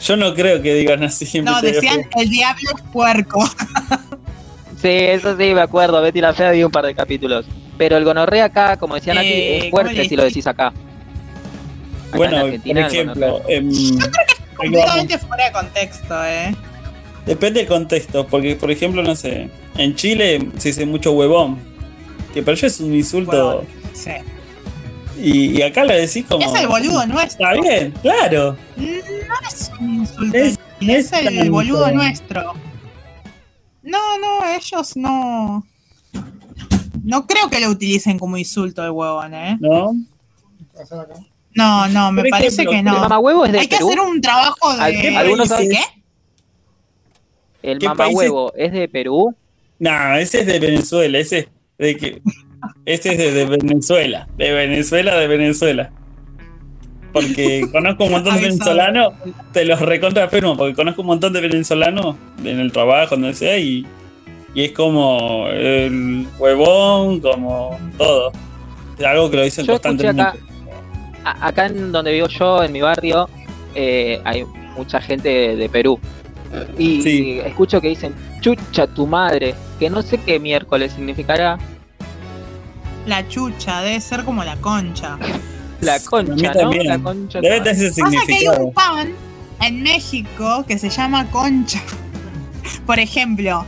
[0.00, 1.40] Yo no creo que digan así.
[1.40, 3.44] No, decían el diablo es puerco.
[4.80, 6.00] sí, eso sí, me acuerdo.
[6.00, 7.46] Betty la Fea dio un par de capítulos.
[7.76, 10.72] Pero el gonorrea acá, como decían aquí, es eh, fuerte si lo decís acá.
[12.14, 13.42] bueno, por ejemplo.
[13.48, 16.54] Em, Yo creo que es completamente fuera de contexto, ¿eh?
[17.26, 21.58] Depende del contexto, porque por ejemplo, no sé, en Chile se dice mucho huevón,
[22.32, 23.64] que para ellos es un insulto.
[23.92, 24.12] sí.
[25.18, 26.44] Y, acá le decís como.
[26.44, 27.50] Es el boludo nuestro.
[27.50, 28.56] Está bien, claro.
[28.76, 28.84] No
[29.48, 30.36] es un insulto.
[30.36, 30.58] Es,
[31.12, 32.54] el, boludo nuestro.
[33.82, 35.66] No, no, ellos no.
[37.02, 39.56] No creo que lo utilicen como insulto de huevón, ¿eh?
[39.60, 39.92] No.
[41.54, 42.94] No, no, me parece que no.
[42.94, 45.16] ¿El mamahuevo es de Hay que hacer un trabajo de.
[45.16, 45.80] ¿Algunos saben qué?
[47.62, 49.34] ¿El mamahuevo es de Perú?
[49.80, 51.18] No, ese es de Venezuela.
[51.18, 52.22] Ese de que
[52.84, 55.90] este es de, Venezuela, de Venezuela, de Venezuela.
[57.12, 59.14] Porque conozco un montón de venezolanos,
[59.52, 63.86] te los recontra porque conozco un montón de venezolanos en el trabajo, donde sea, y,
[64.54, 68.32] y es como el huevón, como todo.
[68.98, 70.22] Es algo que lo dicen constantemente.
[70.22, 73.28] Acá, acá, en donde vivo yo, en mi barrio,
[73.74, 74.44] eh, hay
[74.76, 75.98] mucha gente de, Perú.
[76.78, 81.58] Y escucho que dicen, chucha tu madre, que no sé qué miércoles significará,
[83.08, 85.18] la chucha, debe ser como la concha.
[85.80, 86.72] La concha, ¿no?
[86.72, 87.40] La concha.
[87.40, 89.12] Debe tener ese Pasa que hay un pan
[89.60, 91.80] en México que se llama concha.
[92.86, 93.64] Por ejemplo.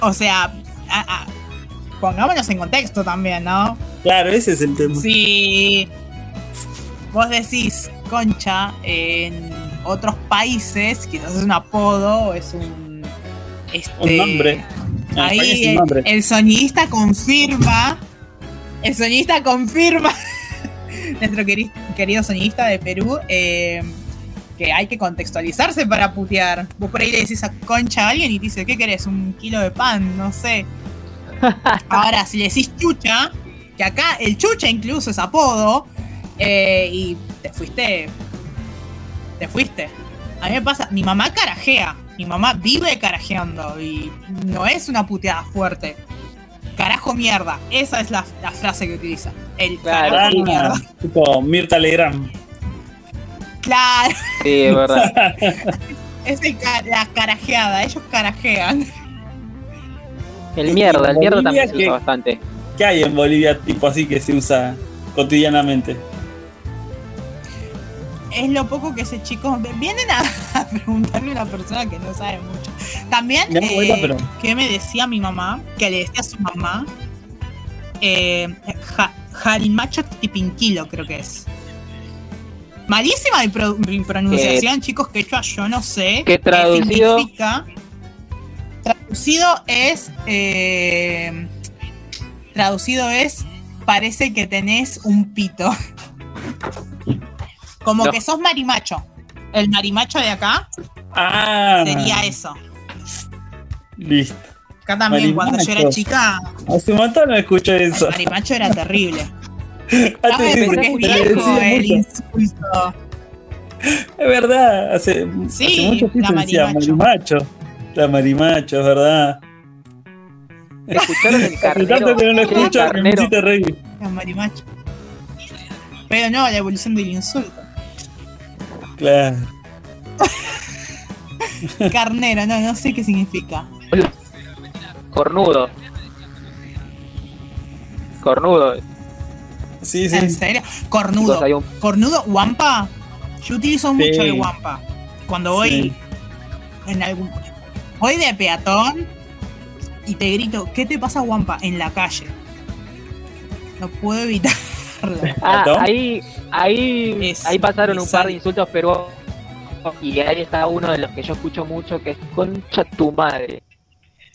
[0.00, 0.54] O sea,
[2.00, 3.76] pongámonos en contexto también, ¿no?
[4.02, 4.94] Claro, ese es el tema.
[4.94, 5.88] Si
[7.12, 9.50] vos decís concha en
[9.84, 13.02] otros países, quizás es un apodo o es un.
[13.72, 14.64] Este, un nombre
[15.20, 17.98] Ahí el, sonista confirma.
[18.82, 20.12] El sonista confirma.
[21.20, 23.18] nuestro querido, sonista de Perú.
[23.28, 23.82] Eh,
[24.56, 26.66] que hay que contextualizarse para putear.
[26.78, 29.06] Vos por ahí le decís a concha a alguien y te dice, ¿qué querés?
[29.06, 30.18] ¿Un kilo de pan?
[30.18, 30.66] No sé.
[31.88, 33.30] Ahora, si le decís chucha,
[33.76, 35.86] que acá el chucha incluso es apodo,
[36.38, 38.08] eh, y te fuiste.
[39.38, 39.88] Te fuiste.
[40.40, 41.96] A mí me pasa, mi mamá carajea.
[42.18, 44.10] Mi mamá vive carajeando y
[44.44, 45.96] no es una puteada fuerte.
[46.76, 47.60] Carajo mierda.
[47.70, 49.30] Esa es la, frase que utiliza.
[49.56, 50.74] El carajo mierda.
[51.00, 52.30] Tipo Mirta Legrand.
[53.60, 54.14] Claro.
[54.42, 55.34] Sí, es verdad.
[56.24, 56.40] es
[56.86, 57.84] la carajeada.
[57.84, 58.84] Ellos carajean.
[60.56, 62.40] El mierda, el mierda también se usa bastante.
[62.76, 64.74] ¿Qué hay en Bolivia tipo así que se usa
[65.14, 65.96] cotidianamente?
[68.32, 69.58] Es lo poco que ese chico.
[69.78, 70.06] Vienen
[70.54, 72.70] a, preguntarle a una persona que no sabe mucho.
[73.10, 75.60] También, eh, ¿qué me decía mi mamá?
[75.78, 76.86] Que le decía a su mamá.
[78.00, 78.54] Eh,
[79.32, 81.46] Jarimacho Tipinquilo, creo que es.
[82.86, 83.42] Malísima
[83.86, 86.22] mi, pronunciación, chicos, que yo no sé.
[86.24, 87.18] ¿Qué traducido?
[87.18, 87.66] significa.
[88.82, 90.10] Traducido es.
[90.26, 91.46] Eh,
[92.54, 93.44] traducido es.
[93.84, 95.70] Parece que tenés un pito.
[97.88, 99.02] Como que sos marimacho.
[99.50, 100.68] El marimacho de acá
[101.14, 102.54] ah, sería eso.
[103.96, 104.36] Listo.
[104.82, 106.38] Acá también, cuando yo era chica.
[106.68, 108.08] Hace un montón no escuché eso.
[108.08, 109.22] El marimacho era terrible.
[110.22, 112.94] ah, porque es viejo el insulto.
[113.80, 117.38] Es verdad, hace, sí, hace mucho tiempo decía marimacho.
[117.94, 119.40] La marimacho, es verdad.
[120.88, 121.88] ¿Escucharon el carnero?
[121.88, 123.16] Tanto que no lo El escucho, que me carnero.
[123.22, 123.76] hiciste reír.
[123.98, 124.62] La marimacha.
[126.06, 127.67] Pero no, la evolución del insulto.
[128.98, 129.36] Claro.
[131.92, 133.64] Carnero, no, no sé qué significa.
[135.10, 135.70] Cornudo.
[138.22, 138.74] Cornudo.
[139.82, 140.16] Sí, sí.
[140.16, 140.62] ¿En serio?
[140.88, 141.40] Cornudo.
[141.58, 142.88] Un- Cornudo, Wampa.
[143.44, 143.94] Yo utilizo Sí.
[143.94, 144.80] mucho el Wampa.
[145.26, 145.92] Cuando voy Sí.
[146.86, 147.30] en algún.
[148.00, 149.06] Voy de peatón
[150.06, 151.58] y te grito, ¿qué te pasa, Wampa?
[151.62, 152.26] En la calle.
[153.80, 154.58] No puedo evitarlo.
[155.42, 159.08] Ah, ahí, ahí, Es- ahí pasaron un par de insultos, pero
[160.02, 163.62] y ahí está uno de los que yo escucho mucho que es concha tu madre.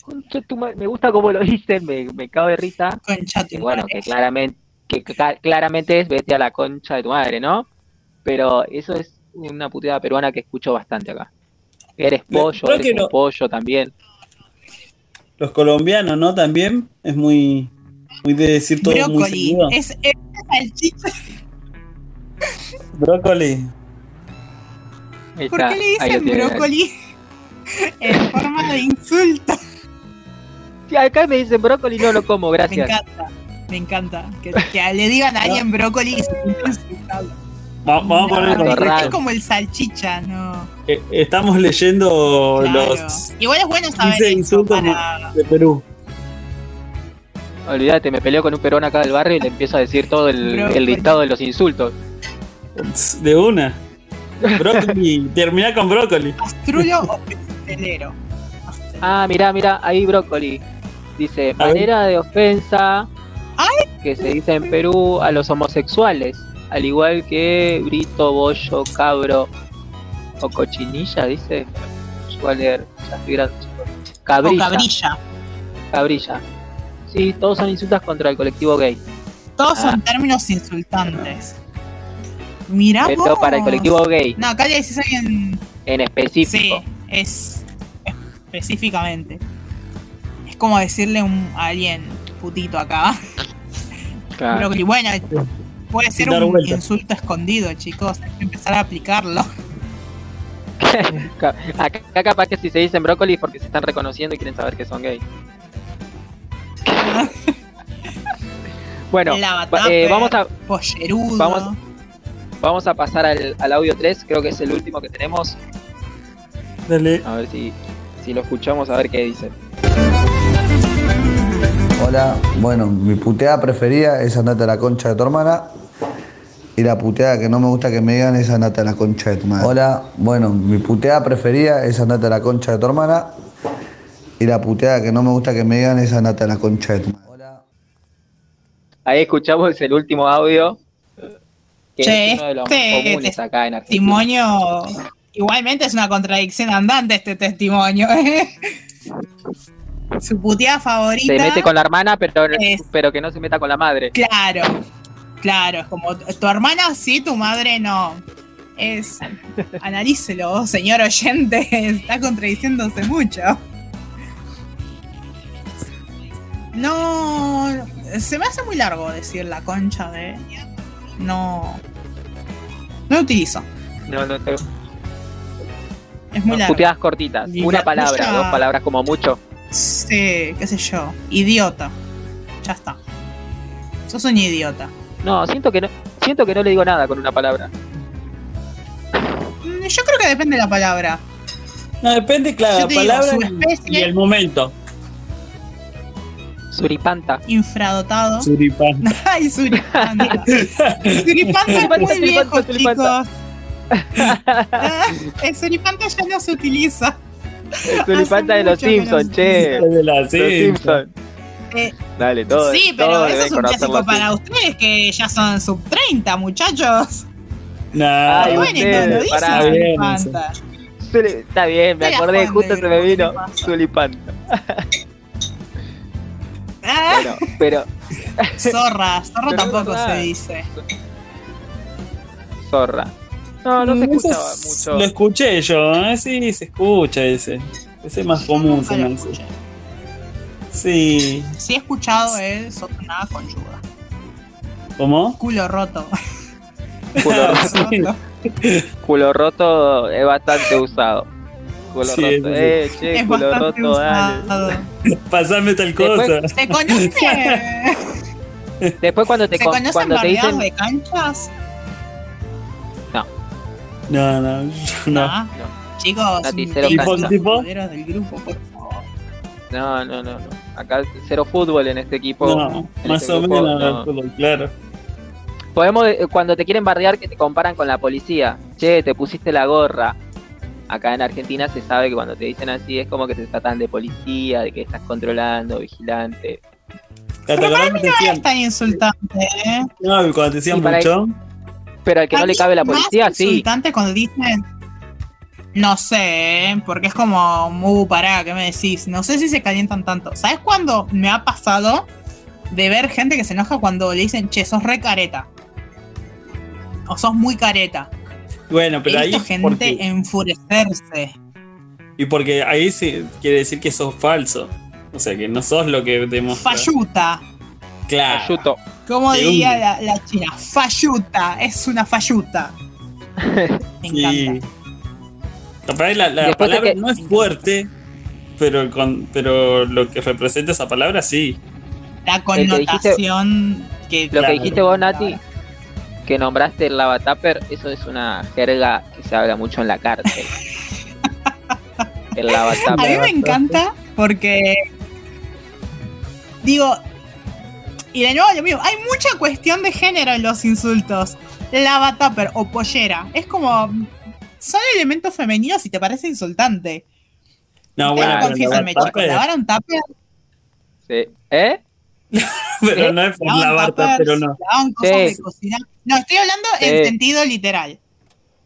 [0.02, 0.76] Concha tu madre.
[0.76, 2.88] Me gusta cómo lo dicen, me, me cago de risa.
[3.06, 3.94] Concha tu bueno, madre.
[3.94, 4.56] que claramente,
[4.88, 5.02] que
[5.40, 7.66] claramente es vete a la concha de tu madre, ¿no?
[8.22, 11.30] Pero eso es una puteada peruana que escucho bastante acá.
[11.96, 13.08] Eres pollo, creo eres que un no.
[13.08, 13.92] pollo también.
[15.38, 16.34] Los colombianos, ¿no?
[16.34, 17.68] También es muy,
[18.24, 19.30] muy de decir todo muy Brócoli.
[19.30, 19.68] seguido.
[19.70, 20.12] Es, es
[20.56, 21.08] salchicha.
[22.94, 23.66] Brócoli.
[25.50, 26.92] ¿Por qué le dicen brócoli?
[28.00, 29.54] en forma de insulto.
[30.88, 32.88] Sí, acá me dicen brócoli, no lo como, Me gracias.
[32.90, 33.26] encanta.
[33.70, 34.30] Me encanta.
[34.42, 37.28] Que, que le digan a alguien brócoli y se sienta insultado.
[37.88, 40.66] Va- vamos a poner No, con- es como el salchicha, no.
[40.86, 42.94] Eh, Estamos leyendo Claro.
[42.96, 45.32] los Igual es bueno saber 15 eso insultos para...
[45.34, 45.82] de Perú.
[47.68, 50.28] Olvídate, me peleo con un perón acá del barrio y le empiezo a decir todo
[50.28, 51.92] el, el listado de los insultos.
[53.22, 53.72] De una.
[54.58, 55.20] Brócoli.
[55.34, 56.34] Termina con brócoli.
[56.38, 57.20] Astrulo o.
[59.00, 60.60] Ah, mirá, mirá, ahí brócoli.
[61.18, 61.74] Dice, A ver.
[61.74, 63.06] manera de ofensa
[63.56, 63.88] Ay.
[64.02, 66.36] que se dice en Perú a los homosexuales,
[66.70, 69.48] al igual que brito, bollo, cabro
[70.40, 71.66] o cochinilla, dice.
[72.30, 72.86] Yo voy a leer.
[73.28, 75.18] O Cabrilla,
[75.92, 76.40] cabrilla.
[77.14, 78.98] Sí, todos son insultos contra el colectivo gay.
[79.56, 79.92] Todos Ah.
[79.92, 81.54] son términos insultantes.
[82.68, 83.38] Mirá Pero vos.
[83.38, 85.58] para el colectivo gay, No, acá le decís a alguien...
[85.86, 86.84] en Sí, específico.
[87.08, 87.64] es
[88.04, 89.38] específicamente.
[90.48, 92.02] Es como decirle un, a alguien
[92.40, 93.14] putito acá.
[94.36, 94.70] Claro.
[94.84, 95.10] Bueno,
[95.90, 96.74] puede ser un vuelta.
[96.74, 98.20] insulto escondido, chicos.
[98.20, 99.44] Hay que empezar a aplicarlo.
[101.38, 104.56] Ca- Acá capaz que si se dicen brócoli es porque se están reconociendo y quieren
[104.56, 105.20] saber que son gay.
[109.12, 111.36] Bueno, eh, vamos, a, pollerudo.
[111.36, 111.76] vamos-
[112.60, 115.56] vamos a pasar al, al audio 3, creo que es el último que tenemos.
[116.88, 117.22] Dale.
[117.24, 117.72] A ver si,
[118.24, 119.50] si lo escuchamos, a ver qué dice.
[122.06, 125.62] Hola, bueno, mi puteada preferida es andate a la concha de tu hermana.
[126.76, 129.30] Y la puteada que no me gusta que me digan es andate a la concha
[129.30, 129.64] de tu madre.
[129.66, 133.26] Hola, bueno, mi puteada preferida es andate a la concha de tu hermana.
[134.38, 136.94] Y la puteada que no me gusta que me digan es andate a la concha
[136.94, 137.24] de tu madre.
[137.28, 137.62] Hola.
[139.04, 140.78] Ahí escuchamos el último audio.
[141.96, 144.16] Que Che, es uno de los este comunes acá en Argentina.
[144.18, 144.82] Testimonio.
[145.32, 148.08] Igualmente es una contradicción andante este testimonio.
[148.10, 148.48] ¿eh?
[150.20, 151.26] Su puteada favorita.
[151.26, 154.10] Se mete con la hermana, pero, Es- pero que no se meta con la madre.
[154.10, 154.62] Claro,
[155.40, 158.14] claro, es como tu hermana sí, tu madre no.
[158.76, 159.18] Es.
[159.80, 163.40] Analícelo, señor oyente, está contradiciéndose mucho.
[166.74, 167.68] No.
[168.18, 170.36] Se me hace muy largo decir la concha de.
[171.18, 171.78] No.
[173.08, 173.62] No lo utilizo.
[174.08, 174.60] No, no, te- Es
[176.44, 176.74] muy no, largo.
[176.74, 177.48] puteadas cortitas.
[177.52, 179.38] Y Una la palabra, dos palabras como mucho.
[179.70, 181.12] Sí, qué sé yo.
[181.30, 181.90] Idiota.
[182.64, 182.96] Ya está.
[184.08, 184.88] Sos un idiota.
[185.24, 185.88] No, siento que no,
[186.22, 187.68] siento que no le digo nada con una palabra.
[189.64, 191.18] Mm, Yo creo que depende de la palabra.
[192.02, 193.36] No, depende, claro, la digo, palabra
[193.86, 194.70] y el momento.
[196.76, 197.40] Suripanta.
[197.46, 198.42] Infradotado.
[198.42, 199.02] Suripán.
[199.24, 200.44] Ay, suripanta.
[200.44, 200.52] suripanta
[201.04, 203.22] es Suripanta, muy viejo, suripanta, suripanta.
[203.24, 203.40] chicos.
[204.72, 205.06] Ah,
[205.42, 207.16] el suripanta ya no se utiliza.
[207.98, 209.80] El suripanta de los Simpsons, che.
[209.80, 210.30] De la Los.
[210.30, 211.08] Simpsons.
[211.76, 212.72] Eh, Dale, todo.
[212.72, 217.26] sí, pero eso es un clásico para ustedes que ya son sub 30, muchachos.
[217.92, 219.62] Nah, Ay, bueno, ustedes, no lo dice pará.
[219.62, 220.52] suripanta.
[221.12, 223.32] Suli- Está bien, me acordé, justo se me vino.
[223.54, 224.32] Suripanta.
[226.84, 227.84] Ah, Bueno, pero
[228.58, 230.14] zorra, zorra Pero es tampoco verdad.
[230.14, 230.64] se dice.
[232.70, 233.06] zorra.
[233.64, 234.98] No, no se Mm, escucha eso es- mucho.
[234.98, 236.16] Lo escuché yo, ¿eh?
[236.16, 237.60] sí, se escucha ese.
[238.02, 239.14] Ese es más común, se me hace.
[239.14, 239.42] escuché.
[240.70, 241.44] Sí.
[241.56, 242.70] Sí he escuchado el
[243.06, 243.80] nada conchuda.
[244.98, 245.38] ¿Cómo?
[245.38, 246.04] Culo roto.
[247.22, 247.46] Culo.
[247.46, 248.16] Roto.
[249.06, 251.26] culo roto es bastante usado.
[251.94, 252.48] Culo roto.
[252.54, 254.76] Eh, che, Es roto, dale.
[255.30, 256.48] Pasame tal Después- cosa.
[256.48, 257.10] ¿Se conoce?
[259.00, 260.58] Después cuando te, ¿Se con- cuando te dicen.
[260.58, 261.50] de canchas?
[264.10, 264.70] No, no, yo
[265.12, 265.20] no.
[265.22, 265.46] Ah,
[265.96, 267.16] Chicos, Nati, cero tipo.
[267.16, 268.94] Tipo- del grupo, por favor.
[269.70, 270.46] No, no, no, no.
[270.76, 272.46] Acá cero fútbol en este equipo.
[272.46, 274.04] No, En más este o grupo, menos, no.
[274.04, 274.68] fútbol, claro.
[275.72, 278.58] Podemos, eh, cuando te quieren bardear, que te comparan con la policía.
[278.76, 280.14] Che, te pusiste la gorra.
[280.88, 283.78] Acá en Argentina se sabe que cuando te dicen así es como que te tratan
[283.78, 286.60] de policía, de que estás controlando, vigilante.
[287.46, 288.36] ¿Te acordás que te No decían?
[288.36, 289.80] es tan insultante, ¿eh?
[290.00, 291.26] No, cuando te decían para- mucho.
[292.04, 293.44] Pero al que no Para le mí cabe la más policía, sí.
[293.44, 294.64] insultante cuando dicen.
[295.74, 296.82] No sé, ¿eh?
[296.86, 299.08] porque es como, muy pará, ¿qué me decís?
[299.08, 300.30] No sé si se calientan tanto.
[300.36, 302.06] ¿Sabes cuándo me ha pasado
[302.70, 305.48] de ver gente que se enoja cuando le dicen, che, sos re careta?
[307.08, 308.08] O sos muy careta.
[308.70, 309.28] Bueno, pero He ahí.
[309.28, 311.34] visto gente porque- enfurecerse.
[312.16, 314.68] Y porque ahí sí quiere decir que sos falso.
[315.12, 316.84] O sea, que no sos lo que demostras.
[316.84, 317.40] Falluta.
[318.08, 318.44] Claro.
[318.44, 318.76] Ayuto.
[319.08, 322.70] Como De diría la, la china, falluta, es una falluta.
[324.02, 324.46] Me Sí.
[324.46, 324.68] encanta.
[326.14, 327.86] La, palabra que- no es fuerte,
[328.58, 331.58] pero, con, pero lo que representa esa palabra sí.
[332.26, 334.46] La que dijiste- connotación que, Lo Claro.
[334.46, 335.34] que dijiste vos, Nati,
[336.26, 340.44] que nombraste el lavataper, eso es una jerga que se habla mucho en la cárcel.
[342.36, 343.20] el A mí lavataper.
[343.20, 344.74] me encanta porque.
[346.62, 346.96] Digo.
[348.12, 348.80] Y de nuevo lo mismo.
[348.82, 351.36] Hay mucha cuestión de género en los insultos.
[351.72, 353.26] Lavatupper o pollera.
[353.34, 353.90] Es como.
[354.58, 357.04] Son elementos femeninos y te parece insultante.
[357.96, 358.74] No, bueno, lavar chicos.
[358.74, 360.00] tupper- Lavar un tupper.
[361.06, 361.28] Sí.
[361.50, 361.80] ¿Eh?
[362.80, 364.56] Pero no es por lavar tuppers, pero no.
[364.96, 365.24] cosas Sí.
[365.36, 365.78] de cocina.
[366.04, 366.84] No, estoy hablando Sí.
[366.86, 367.98] en sentido literal.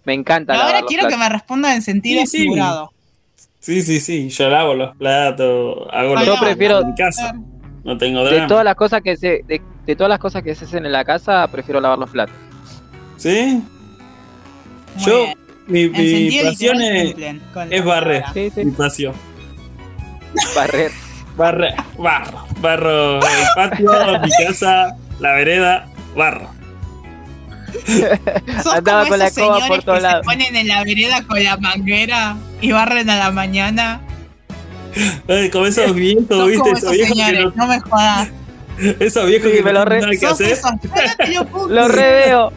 [0.05, 0.55] Me encanta.
[0.55, 2.39] Ahora quiero que me respondan en sentido Sí, sí.
[2.45, 2.93] figurado.
[3.61, 4.29] Sí, sí, sí.
[4.31, 7.35] Yo lavo los platos, hago Yo los prefiero- en casa.
[7.85, 8.47] No tengo De drama.
[8.49, 11.05] todas las cosas que se, de, de todas las cosas que se hacen en la
[11.05, 12.35] casa, prefiero lavar los platos.
[13.17, 13.63] ¿Sí?
[14.97, 15.39] Muy Yo, bien.
[15.67, 17.15] mi, En mi pasión es,
[17.71, 17.85] es barrer.
[18.23, 18.33] palabra.
[18.35, 18.65] Sí, sí.
[18.65, 19.15] mi pasión.
[20.55, 20.93] Barrer.
[21.37, 23.91] Barre, barro, barro el patio,
[24.23, 25.87] mi casa, la vereda,
[26.17, 26.49] barro.
[28.63, 30.25] Sos Andaba como con la esos escoba señores por todos que lados.
[30.27, 34.01] se ponen en la vereda con la manguera y barren a la mañana.
[35.29, 36.63] Ay, como esos viejos, Sos ¿viste?
[36.63, 38.29] como Esos viejos que señores, no, no me jodas.
[39.01, 40.53] esos viejos Sí, que me lo re- que hacer.
[40.53, 40.71] esos.
[41.53, 42.53] Lo Lo reveo.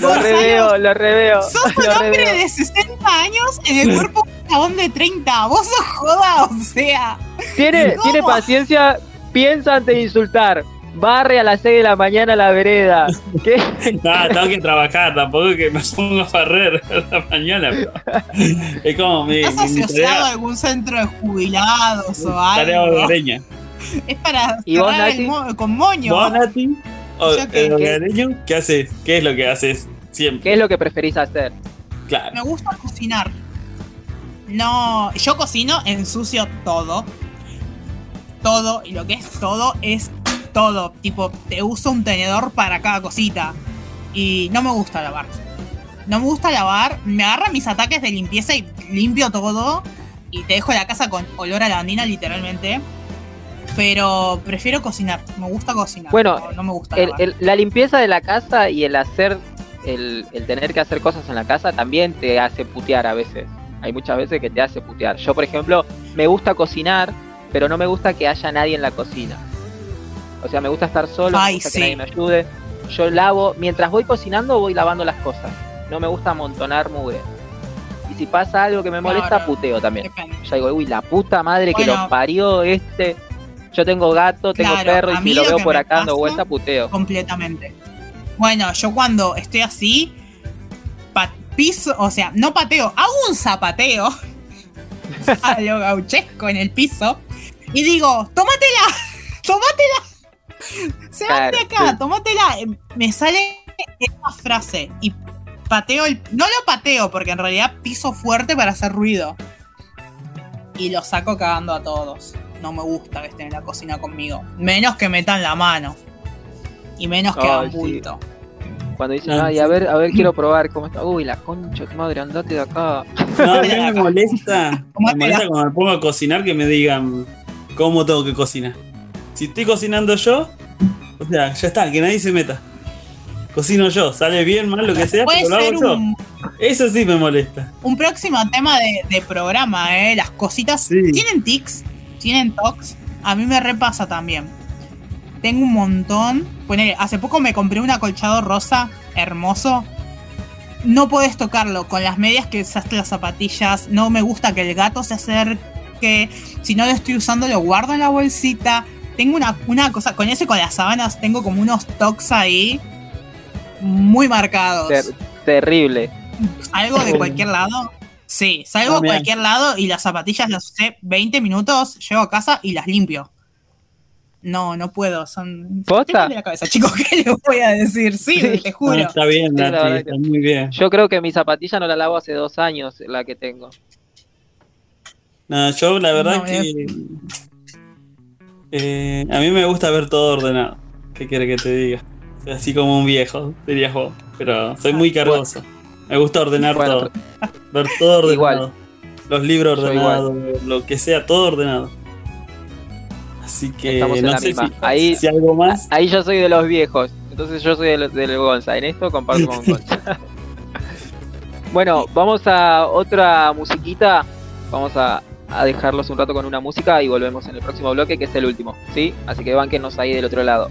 [0.00, 1.42] Lo reveo, lo reveo.
[1.42, 2.34] Sos un hombre reveo.
[2.42, 5.46] de 60 años en el cuerpo de un chabón de 30.
[5.48, 7.18] Vos sos joda, o sea.
[7.54, 8.02] Tiene, ¿Cómo?
[8.12, 8.98] tiene paciencia,
[9.32, 10.64] piensa antes de insultar.
[10.98, 13.06] Barre a las 6 de la mañana la vereda.
[13.44, 13.56] ¿Qué?
[14.02, 17.70] No, tengo que trabajar, tampoco que me pongo a barrer a la mañana.
[17.70, 17.92] pero
[18.84, 22.82] es como mi, ¿Estás mi, mi asociado a tarea, algún centro de jubilados o tarea
[22.82, 22.96] algo?
[22.96, 23.40] hogareña.
[24.06, 25.20] Es para ¿Y vos, Nati?
[25.22, 26.14] mo- con moño.
[26.14, 26.76] ¿Vos, Nati?
[27.20, 28.34] ¿O ¿Yo qué?
[28.46, 28.90] ¿Qué haces?
[29.04, 30.42] ¿Qué es lo que haces siempre?
[30.42, 31.52] ¿Qué es lo que preferís hacer?
[32.08, 32.34] Claro.
[32.34, 33.30] Me gusta cocinar.
[34.48, 37.04] No, yo cocino, ensucio todo.
[38.42, 40.10] Todo, y lo que es todo es
[40.58, 40.90] todo.
[41.02, 43.54] Tipo, te uso un tenedor para cada cosita.
[44.12, 45.26] Y no me gusta lavar.
[46.08, 46.98] No me gusta lavar.
[47.04, 49.84] Me agarran mis ataques de limpieza y limpio todo.
[50.32, 52.80] Y te dejo la casa con olor a lavandina, literalmente.
[53.76, 55.20] Pero prefiero cocinar.
[55.38, 56.10] Me gusta cocinar.
[56.10, 57.22] Bueno, no, no me gusta El- lavar.
[57.22, 59.38] el- la limpieza de la casa y el hacer,
[59.86, 63.46] el, el tener que hacer cosas en la casa también te hace putear a veces.
[63.80, 65.16] Hay muchas veces que te hace putear.
[65.18, 65.86] Yo, por ejemplo,
[66.16, 67.12] me gusta cocinar,
[67.52, 69.36] pero no me gusta que haya nadie en la cocina.
[70.42, 71.74] O sea, me gusta estar solo, Ay, me gusta sí.
[71.74, 72.46] que nadie me ayude.
[72.90, 75.50] Yo lavo, mientras voy cocinando, voy lavando las cosas.
[75.90, 77.20] No me gusta amontonar mugre.
[78.10, 80.10] Y si pasa algo que me molesta, puteo también.
[80.44, 83.16] Ya digo, uy, la puta madre que lo parió este.
[83.72, 86.44] Yo tengo gato, tengo Claro, perro, y si lo lo veo por acá dando vuelta,
[86.44, 86.88] puteo.
[86.90, 87.74] completamente.
[88.38, 90.14] Bueno, yo cuando estoy así,
[91.58, 94.06] piso, o sea, no pateo, hago un zapateo
[95.42, 97.18] a lo gauchesco en el piso
[97.74, 98.86] y digo, tómatela,
[99.42, 100.04] tómatela,
[101.10, 102.58] se van de Claro, acá.
[102.58, 103.58] Eh, Me sale
[103.98, 105.12] esa frase y
[105.68, 109.36] pateo el, no lo pateo porque en realidad piso fuerte para hacer ruido
[110.78, 112.34] y lo saco cagando a todos.
[112.62, 115.94] No me gusta que estén en la cocina conmigo, menos que metan la mano.
[116.98, 117.76] Y menos que hagan sí.
[117.76, 118.18] bulto.
[118.96, 121.04] Cuando dicen, Ah, ay, a ver, a ver, quiero probar cómo está.
[121.04, 123.04] Uy, la concha, tu madre, andate de acá.
[123.38, 124.84] No, a mí me molesta.
[124.92, 127.24] ¿Cómo Me molesta cuando me pongo a cocinar que me digan
[127.76, 128.74] cómo tengo que cocinar.
[129.38, 130.50] Si estoy cocinando yo,
[131.20, 132.60] o sea, ya está, que nadie se meta.
[133.54, 135.96] Cocino yo, sale bien, mal, lo que sea, pero lo hago yo.
[135.96, 136.16] un,
[136.58, 137.72] Eso sí me molesta.
[137.84, 138.76] Un próximo tema
[139.08, 140.16] de, programa, ¿eh?
[140.16, 140.88] Las cositas.
[140.88, 141.84] ¿Tienen tics?
[142.18, 142.96] ¿Tienen tocs?
[143.22, 144.48] A mí me repasa también.
[145.40, 146.44] Tengo un montón.
[146.98, 149.84] hace poco me compré un acolchado rosa hermoso.
[150.82, 153.86] No puedes tocarlo con las medias que usaste las zapatillas.
[153.88, 156.28] No me gusta que el gato se acerque.
[156.62, 158.84] Si no lo estoy usando, lo guardo en la bolsita.
[159.18, 162.80] Tengo una, una cosa, con ese con las sábanas tengo como unos tocs ahí
[163.80, 164.92] muy marcados.
[165.44, 166.08] terrible.
[166.70, 167.90] Algo de cualquier lado.
[168.26, 172.60] Sí, salgo a cualquier lado y las zapatillas las usé 20 minutos, llego a casa
[172.62, 173.32] y las limpio.
[174.40, 175.82] No, no puedo, son...
[175.84, 176.28] ¿Posta?
[176.28, 178.16] de la cabeza, chicos, ¿qué les voy a decir?
[178.16, 178.94] Sí, te juro.
[178.94, 180.70] está bien, Nati, está muy bien.
[180.70, 183.70] Yo creo que mi zapatilla no la lavo hace dos años, la que tengo.
[185.48, 186.86] No, yo la verdad que...
[188.70, 190.76] Eh, a mí me gusta ver todo ordenado.
[191.14, 192.02] ¿Qué quiere que te diga?
[192.50, 194.12] Así como un viejo, dirías vos.
[194.36, 195.62] Pero soy muy cargoso.
[196.08, 197.10] Me gusta ordenar todo.
[197.72, 198.32] Ver todo ordenado.
[198.32, 198.72] Igual.
[199.28, 201.90] Los libros ordenados, lo que sea, todo ordenado.
[203.44, 205.86] Así que no sé si, ahí, si, algo más.
[205.90, 207.10] Ahí yo soy de los viejos.
[207.30, 208.76] Entonces yo soy del, del Gonza.
[208.76, 210.18] En esto comparto con Gonza.
[211.72, 214.24] bueno, vamos a otra musiquita.
[214.70, 218.18] Vamos a, a, dejarlos un rato con una música y volvemos en el próximo bloque,
[218.18, 218.76] que es el último.
[218.94, 219.14] ¿Sí?
[219.26, 220.70] Así que banquenos ahí del otro lado.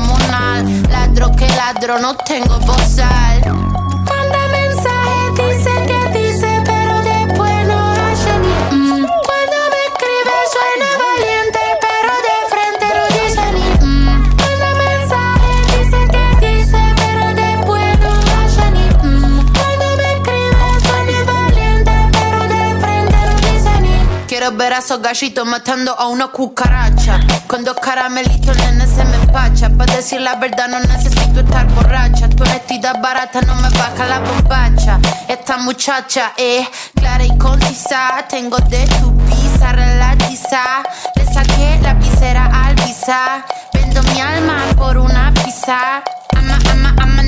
[0.89, 3.90] Ladro que ladro, no tengo bozal.
[24.41, 24.47] Ni.
[24.47, 27.19] Quiero ver a esos gallitos matando a una cucaracha.
[27.45, 29.69] Con dos caramelitos, nene, se me empacha.
[29.69, 32.27] Para decir la verdad, no necesito estar borracha.
[32.27, 34.99] Tu honestidad barata no me baja la bombacha.
[35.27, 38.25] Esta muchacha es clara y concisa.
[38.29, 40.81] Tengo de tu pizza relatiza.
[41.15, 43.45] Le saqué la visera al visa.
[43.73, 46.03] Vendo mi alma por una pizza.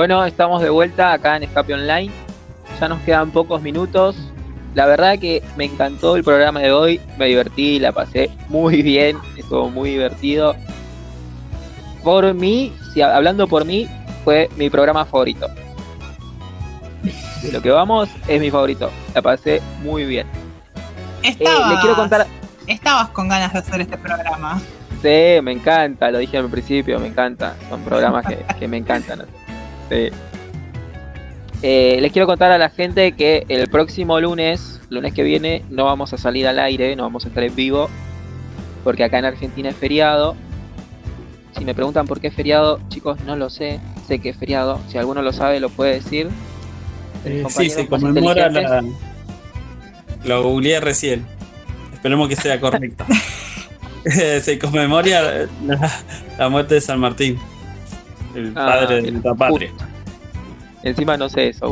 [0.00, 2.10] Bueno, estamos de vuelta acá en Escape Online.
[2.80, 4.16] Ya nos quedan pocos minutos.
[4.74, 6.98] La verdad que me encantó el programa de hoy.
[7.18, 9.18] Me divertí, la pasé muy bien.
[9.36, 10.56] Estuvo muy divertido.
[12.02, 13.88] Por mí, si hablando por mí,
[14.24, 15.48] fue mi programa favorito.
[17.42, 18.90] De lo que vamos, es mi favorito.
[19.14, 20.26] La pasé muy bien.
[21.22, 22.26] Estabas, le quiero contar.
[22.66, 24.62] Estabas con ganas de hacer este programa.
[25.02, 27.54] Sí, me encanta, lo dije al principio, me encanta.
[27.68, 28.24] Son programas
[28.58, 29.26] que, me encantan.
[29.90, 30.08] Sí.
[31.62, 35.84] Eh, les quiero contar a la gente que el próximo lunes, lunes que viene, no
[35.84, 37.90] vamos a salir al aire, no vamos a estar en vivo,
[38.82, 40.36] porque acá en Argentina es feriado.
[41.58, 43.80] Si me preguntan por qué es feriado, chicos, no lo sé.
[44.08, 44.80] Sé que es feriado.
[44.88, 46.28] Si alguno lo sabe, lo puede decir.
[47.26, 48.82] Eh, sí, se conmemora la.
[50.24, 51.26] Lo googleé recién.
[51.92, 53.04] Esperemos que sea correcto.
[54.42, 55.46] se conmemora
[56.38, 57.38] la, muerte de San Martín,
[58.34, 59.70] el ah, padre de la patria.
[60.82, 61.66] Encima no sé eso,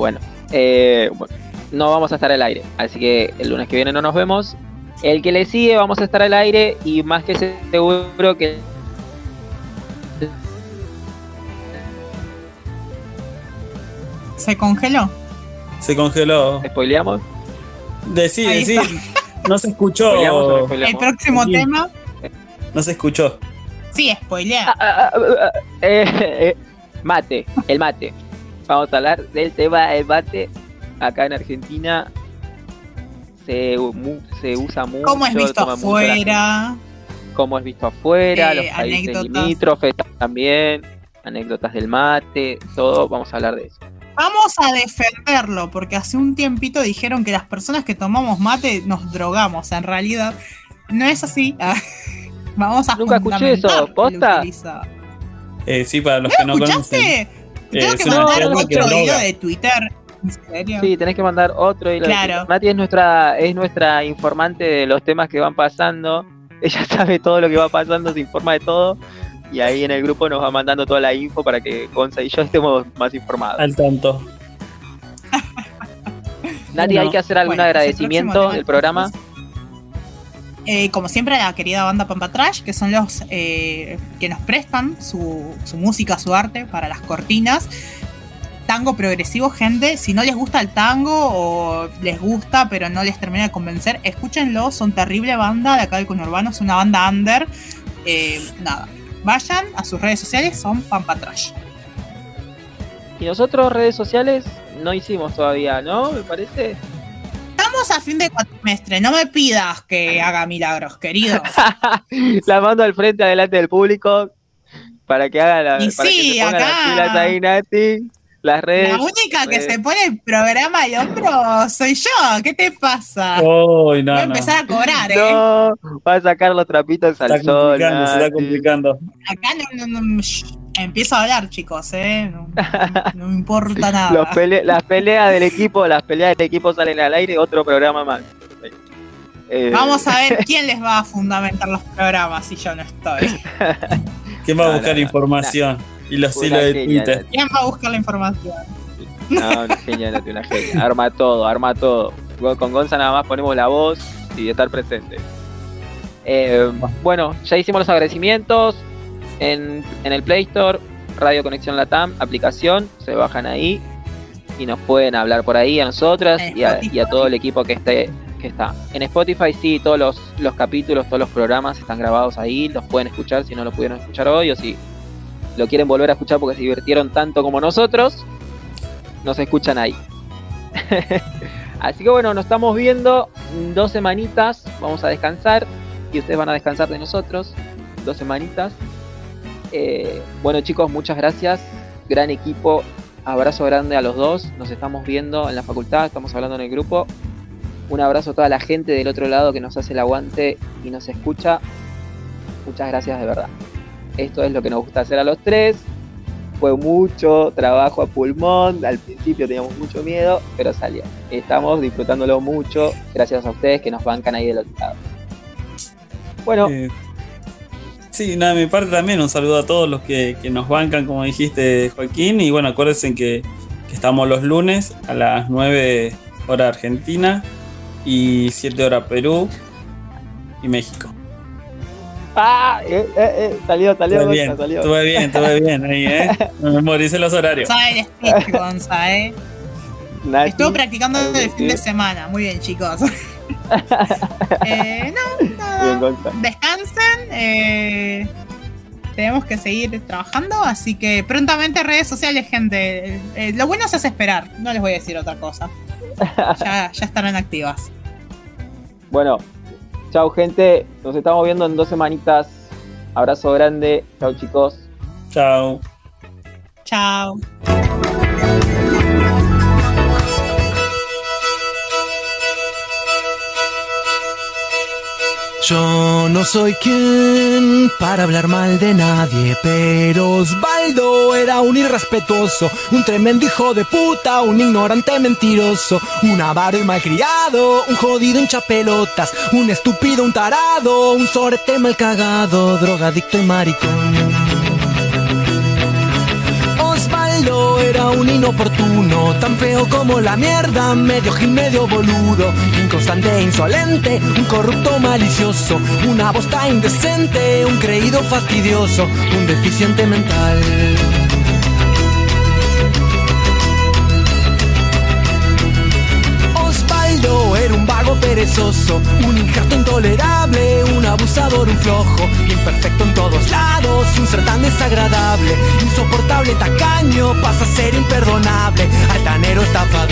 [0.53, 1.35] eh, bueno.
[1.73, 4.57] No vamos a estar al aire, así que el lunes que viene no nos vemos.
[5.03, 7.35] El que le sigue vamos a estar al aire y más que
[7.71, 8.59] seguro que
[14.39, 15.11] ¿Se congeló?
[15.81, 16.63] Se congeló.
[16.65, 17.21] ¿Spoileamos?
[18.07, 18.81] Decir, decir.
[19.49, 20.15] No se escuchó.
[20.71, 21.91] El próximo tema.
[22.75, 23.39] No se escuchó.
[23.99, 24.69] Sí, spoilear.
[24.69, 26.57] Ah, ah, ah, eh, eh,
[27.03, 28.13] mate, el mate.
[28.69, 30.49] Vamos a hablar del tema del mate.
[31.01, 32.09] Acá en Argentina
[33.45, 33.77] se,
[34.41, 35.03] se usa mucho.
[35.03, 36.77] ¿Cómo es visto afuera?
[37.35, 40.83] Cómo es visto afuera, los países limítrofes también,
[41.25, 43.09] anécdotas del mate, todo.
[43.09, 43.81] Vamos a hablar de eso.
[44.15, 49.11] Vamos a defenderlo, porque hace un tiempito dijeron que las personas que tomamos mate nos
[49.11, 49.73] drogamos.
[49.73, 50.35] En realidad,
[50.89, 51.57] no es así.
[52.59, 54.43] Vamos a Nunca escuché eso, ¿posta?
[55.65, 56.97] Eh, sí, para los que no escuchaste?
[56.97, 57.29] conocen.
[57.71, 59.93] Tengo que mandar otro video de Twitter.
[60.25, 60.81] ¿En serio?
[60.81, 62.07] Sí, tenés que mandar otro hilo.
[62.07, 62.47] Claro.
[62.49, 66.27] Mati es nuestra, es nuestra informante de los temas que van pasando.
[66.61, 68.99] Ella sabe todo lo que va pasando, se informa de todo.
[69.53, 72.29] Y ahí en el grupo nos va mandando toda la info para que Gonza y
[72.29, 73.61] yo estemos más informados.
[73.61, 74.21] Al tanto.
[76.75, 79.13] Nati, ¿hay que hacer algún agradecimiento del programa?
[80.71, 85.01] Eh, como siempre, la querida banda Pampa Trash, que son los eh, que nos prestan
[85.01, 87.67] su, música, su arte para las cortinas.
[88.67, 89.97] Tango progresivo, gente.
[89.97, 93.99] Si no les gusta el tango o les gusta pero no les termina de convencer,
[94.03, 94.71] escúchenlo.
[94.71, 96.51] Son terrible banda de acá del Conurbano.
[96.51, 97.49] Es una banda under.
[98.05, 98.89] Eh, nada,
[99.25, 101.53] vayan a sus redes sociales, son Pampa Trash.
[103.19, 104.45] Y nosotros redes sociales
[104.83, 106.13] no hicimos todavía, ¿no?
[106.13, 106.77] Me parece.
[107.69, 111.43] Estamos a fin de cuatrimestre, no me pidas que haga milagros, querido.
[112.47, 114.31] la mando al frente, adelante del público,
[115.05, 115.85] para que haga la.
[115.85, 117.21] Y sí, acá.
[117.21, 118.11] ahí, Nati.
[118.41, 118.93] Las redes.
[118.93, 122.43] La única que se pone el programa de hombro soy yo.
[122.43, 123.43] ¿Qué te pasa?
[123.43, 125.17] Voy a empezar a cobrar, ¿eh?
[125.17, 125.75] No,
[126.07, 127.77] va a sacar los trapitos al sol.
[127.77, 128.99] Se está complicando.
[129.29, 130.23] Acá no, no, no
[130.83, 132.33] empiezo a hablar, chicos, ¿eh?
[133.15, 134.29] No, me importa nada.
[134.65, 138.21] las peleas del equipo, las peleas del equipo salen al aire, otro programa más.
[139.51, 143.41] Eh, Vamos a ver quién les va a fundamentar los programas si yo no estoy.
[144.45, 145.79] ¿Quién va a buscar información?
[146.11, 147.27] Y los hilos de Twitter.
[147.31, 148.55] ¿Quién va a buscar la información?
[149.31, 150.83] No, una genia, una genia.
[150.83, 152.13] Arma todo, arma todo.
[152.59, 153.99] Con Gonza nada más ponemos la voz
[154.37, 155.17] y estar presente.
[156.25, 156.71] Eh,
[157.03, 158.77] bueno, ya hicimos los agradecimientos
[159.39, 160.79] en, el Play Store,
[161.19, 163.81] Radio Conexión Latam, aplicación, se bajan ahí
[164.59, 168.11] y nos pueden hablar por ahí a nosotras y a, todo el equipo que esté
[168.41, 168.73] que está.
[168.93, 173.09] En Spotify sí, todos los, los, capítulos, todos los programas están grabados ahí, los pueden
[173.09, 174.77] escuchar si no lo pudieron escuchar hoy o si
[175.57, 178.25] lo quieren volver a escuchar porque se divirtieron tanto como nosotros,
[179.25, 179.95] nos escuchan ahí.
[181.81, 183.29] Así que bueno, nos estamos viendo
[183.75, 185.67] dos semanitas, vamos a descansar
[186.13, 187.55] y ustedes van a descansar de nosotros,
[188.05, 188.73] dos semanitas.
[189.73, 191.61] Eh, bueno chicos, muchas gracias.
[192.09, 192.83] Gran equipo.
[193.25, 194.49] Abrazo grande a los dos.
[194.59, 197.07] Nos estamos viendo en la facultad, estamos hablando en el grupo.
[197.91, 200.91] Un abrazo a toda la gente del otro lado que nos hace el aguante y
[200.91, 201.61] nos escucha.
[202.67, 203.49] Muchas gracias de verdad.
[204.17, 205.77] Esto es lo que nos gusta hacer a los tres.
[206.61, 208.85] Fue mucho trabajo a pulmón.
[208.85, 211.03] Al principio teníamos mucho miedo, pero salió.
[211.31, 212.93] Estamos disfrutándolo mucho.
[213.15, 214.95] Gracias a ustedes que nos bancan ahí del otro lado.
[216.45, 216.69] Bueno.
[216.69, 216.89] Eh,
[218.19, 221.23] Sí, nada, de mi parte también un saludo a todos los que, nos bancan, como
[221.23, 222.41] dijiste, Joaquín.
[222.41, 223.45] Y bueno, acuérdense que,
[223.93, 226.13] estamos los lunes a las 9
[226.49, 227.45] hora Argentina
[228.05, 229.49] y 7 hora Perú
[230.65, 231.15] y México.
[232.35, 234.81] ah, eh, eh, eh, salió, salió, estuve bien, salió.
[234.81, 236.39] Estuve bien, estuve bien ahí, ¿eh?
[236.59, 237.69] Me memoricé los horarios.
[237.69, 239.33] Sabe el speech, Gonza, ¿eh?
[240.45, 242.27] Estuve practicando el fin de semana.
[242.27, 243.01] Muy bien, chicos.
[244.67, 245.48] eh, no,
[245.79, 246.13] nada.
[246.41, 247.29] Descansen.
[247.31, 248.29] Eh,
[249.19, 253.21] tenemos que seguir trabajando, así que prontamente redes sociales, gente.
[253.35, 255.69] Eh, lo bueno se hace esperar, no les voy a decir otra cosa.
[256.59, 257.91] Ya, ya estarán activas.
[259.11, 259.39] Bueno,
[260.11, 262.49] chao gente, nos estamos viendo en dos semanitas.
[263.15, 264.79] Abrazo grande, chao chicos.
[265.31, 265.81] Chao.
[266.85, 267.39] Chao.
[275.69, 283.05] Yo no soy quien para hablar mal de nadie, pero Osvaldo era un irrespetuoso, un
[283.05, 289.31] tremendo hijo de puta, un ignorante mentiroso, un avaro y malcriado, un jodido hincha pelotas,
[289.53, 294.28] un estúpido, un tarado, un sorete mal cagado, drogadicto y maricón
[297.89, 304.45] era un inoportuno, tan feo como la mierda, medio gil, medio boludo, inconstante insolente, un
[304.45, 311.18] corrupto malicioso, una bosta indecente, un creído fastidioso, un deficiente mental.
[318.39, 325.57] Un injerto intolerable, un abusador, un flojo, imperfecto en todos lados, un ser tan desagradable,
[325.83, 330.09] insoportable, tacaño, pasa a ser imperdonable, altanero, estafador.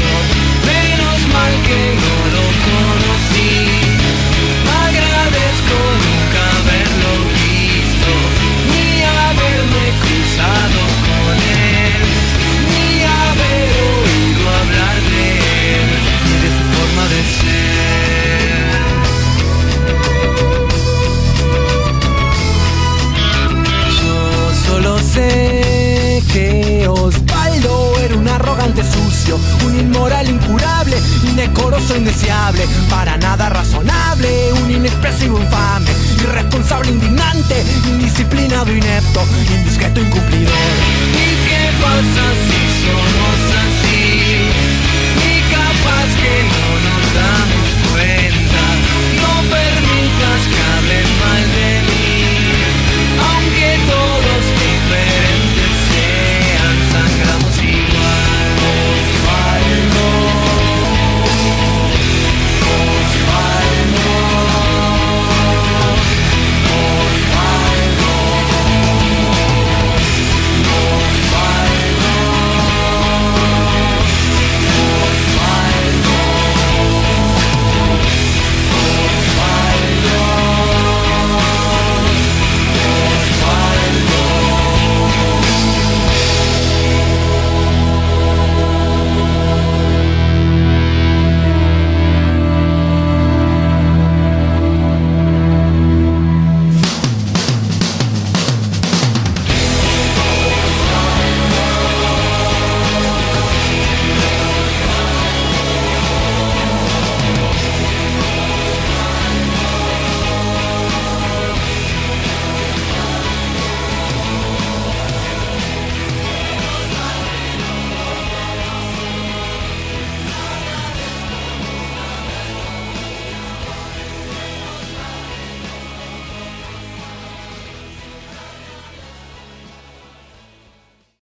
[0.66, 3.68] Menos mal que no lo conocí,
[4.86, 6.15] agradezco
[29.34, 35.90] un inmoral incurable, indecoroso, indeseable, para nada razonable, un inexpresivo infame,
[36.22, 39.24] irresponsable, indignante, indisciplinado, inepto,
[39.56, 40.54] indiscreto, incumplidor.
[41.12, 44.46] ¿Y qué pasa si somos así?
[45.18, 48.62] Ni capaz que no nos damos cuenta,
[49.22, 51.05] no permitas que hable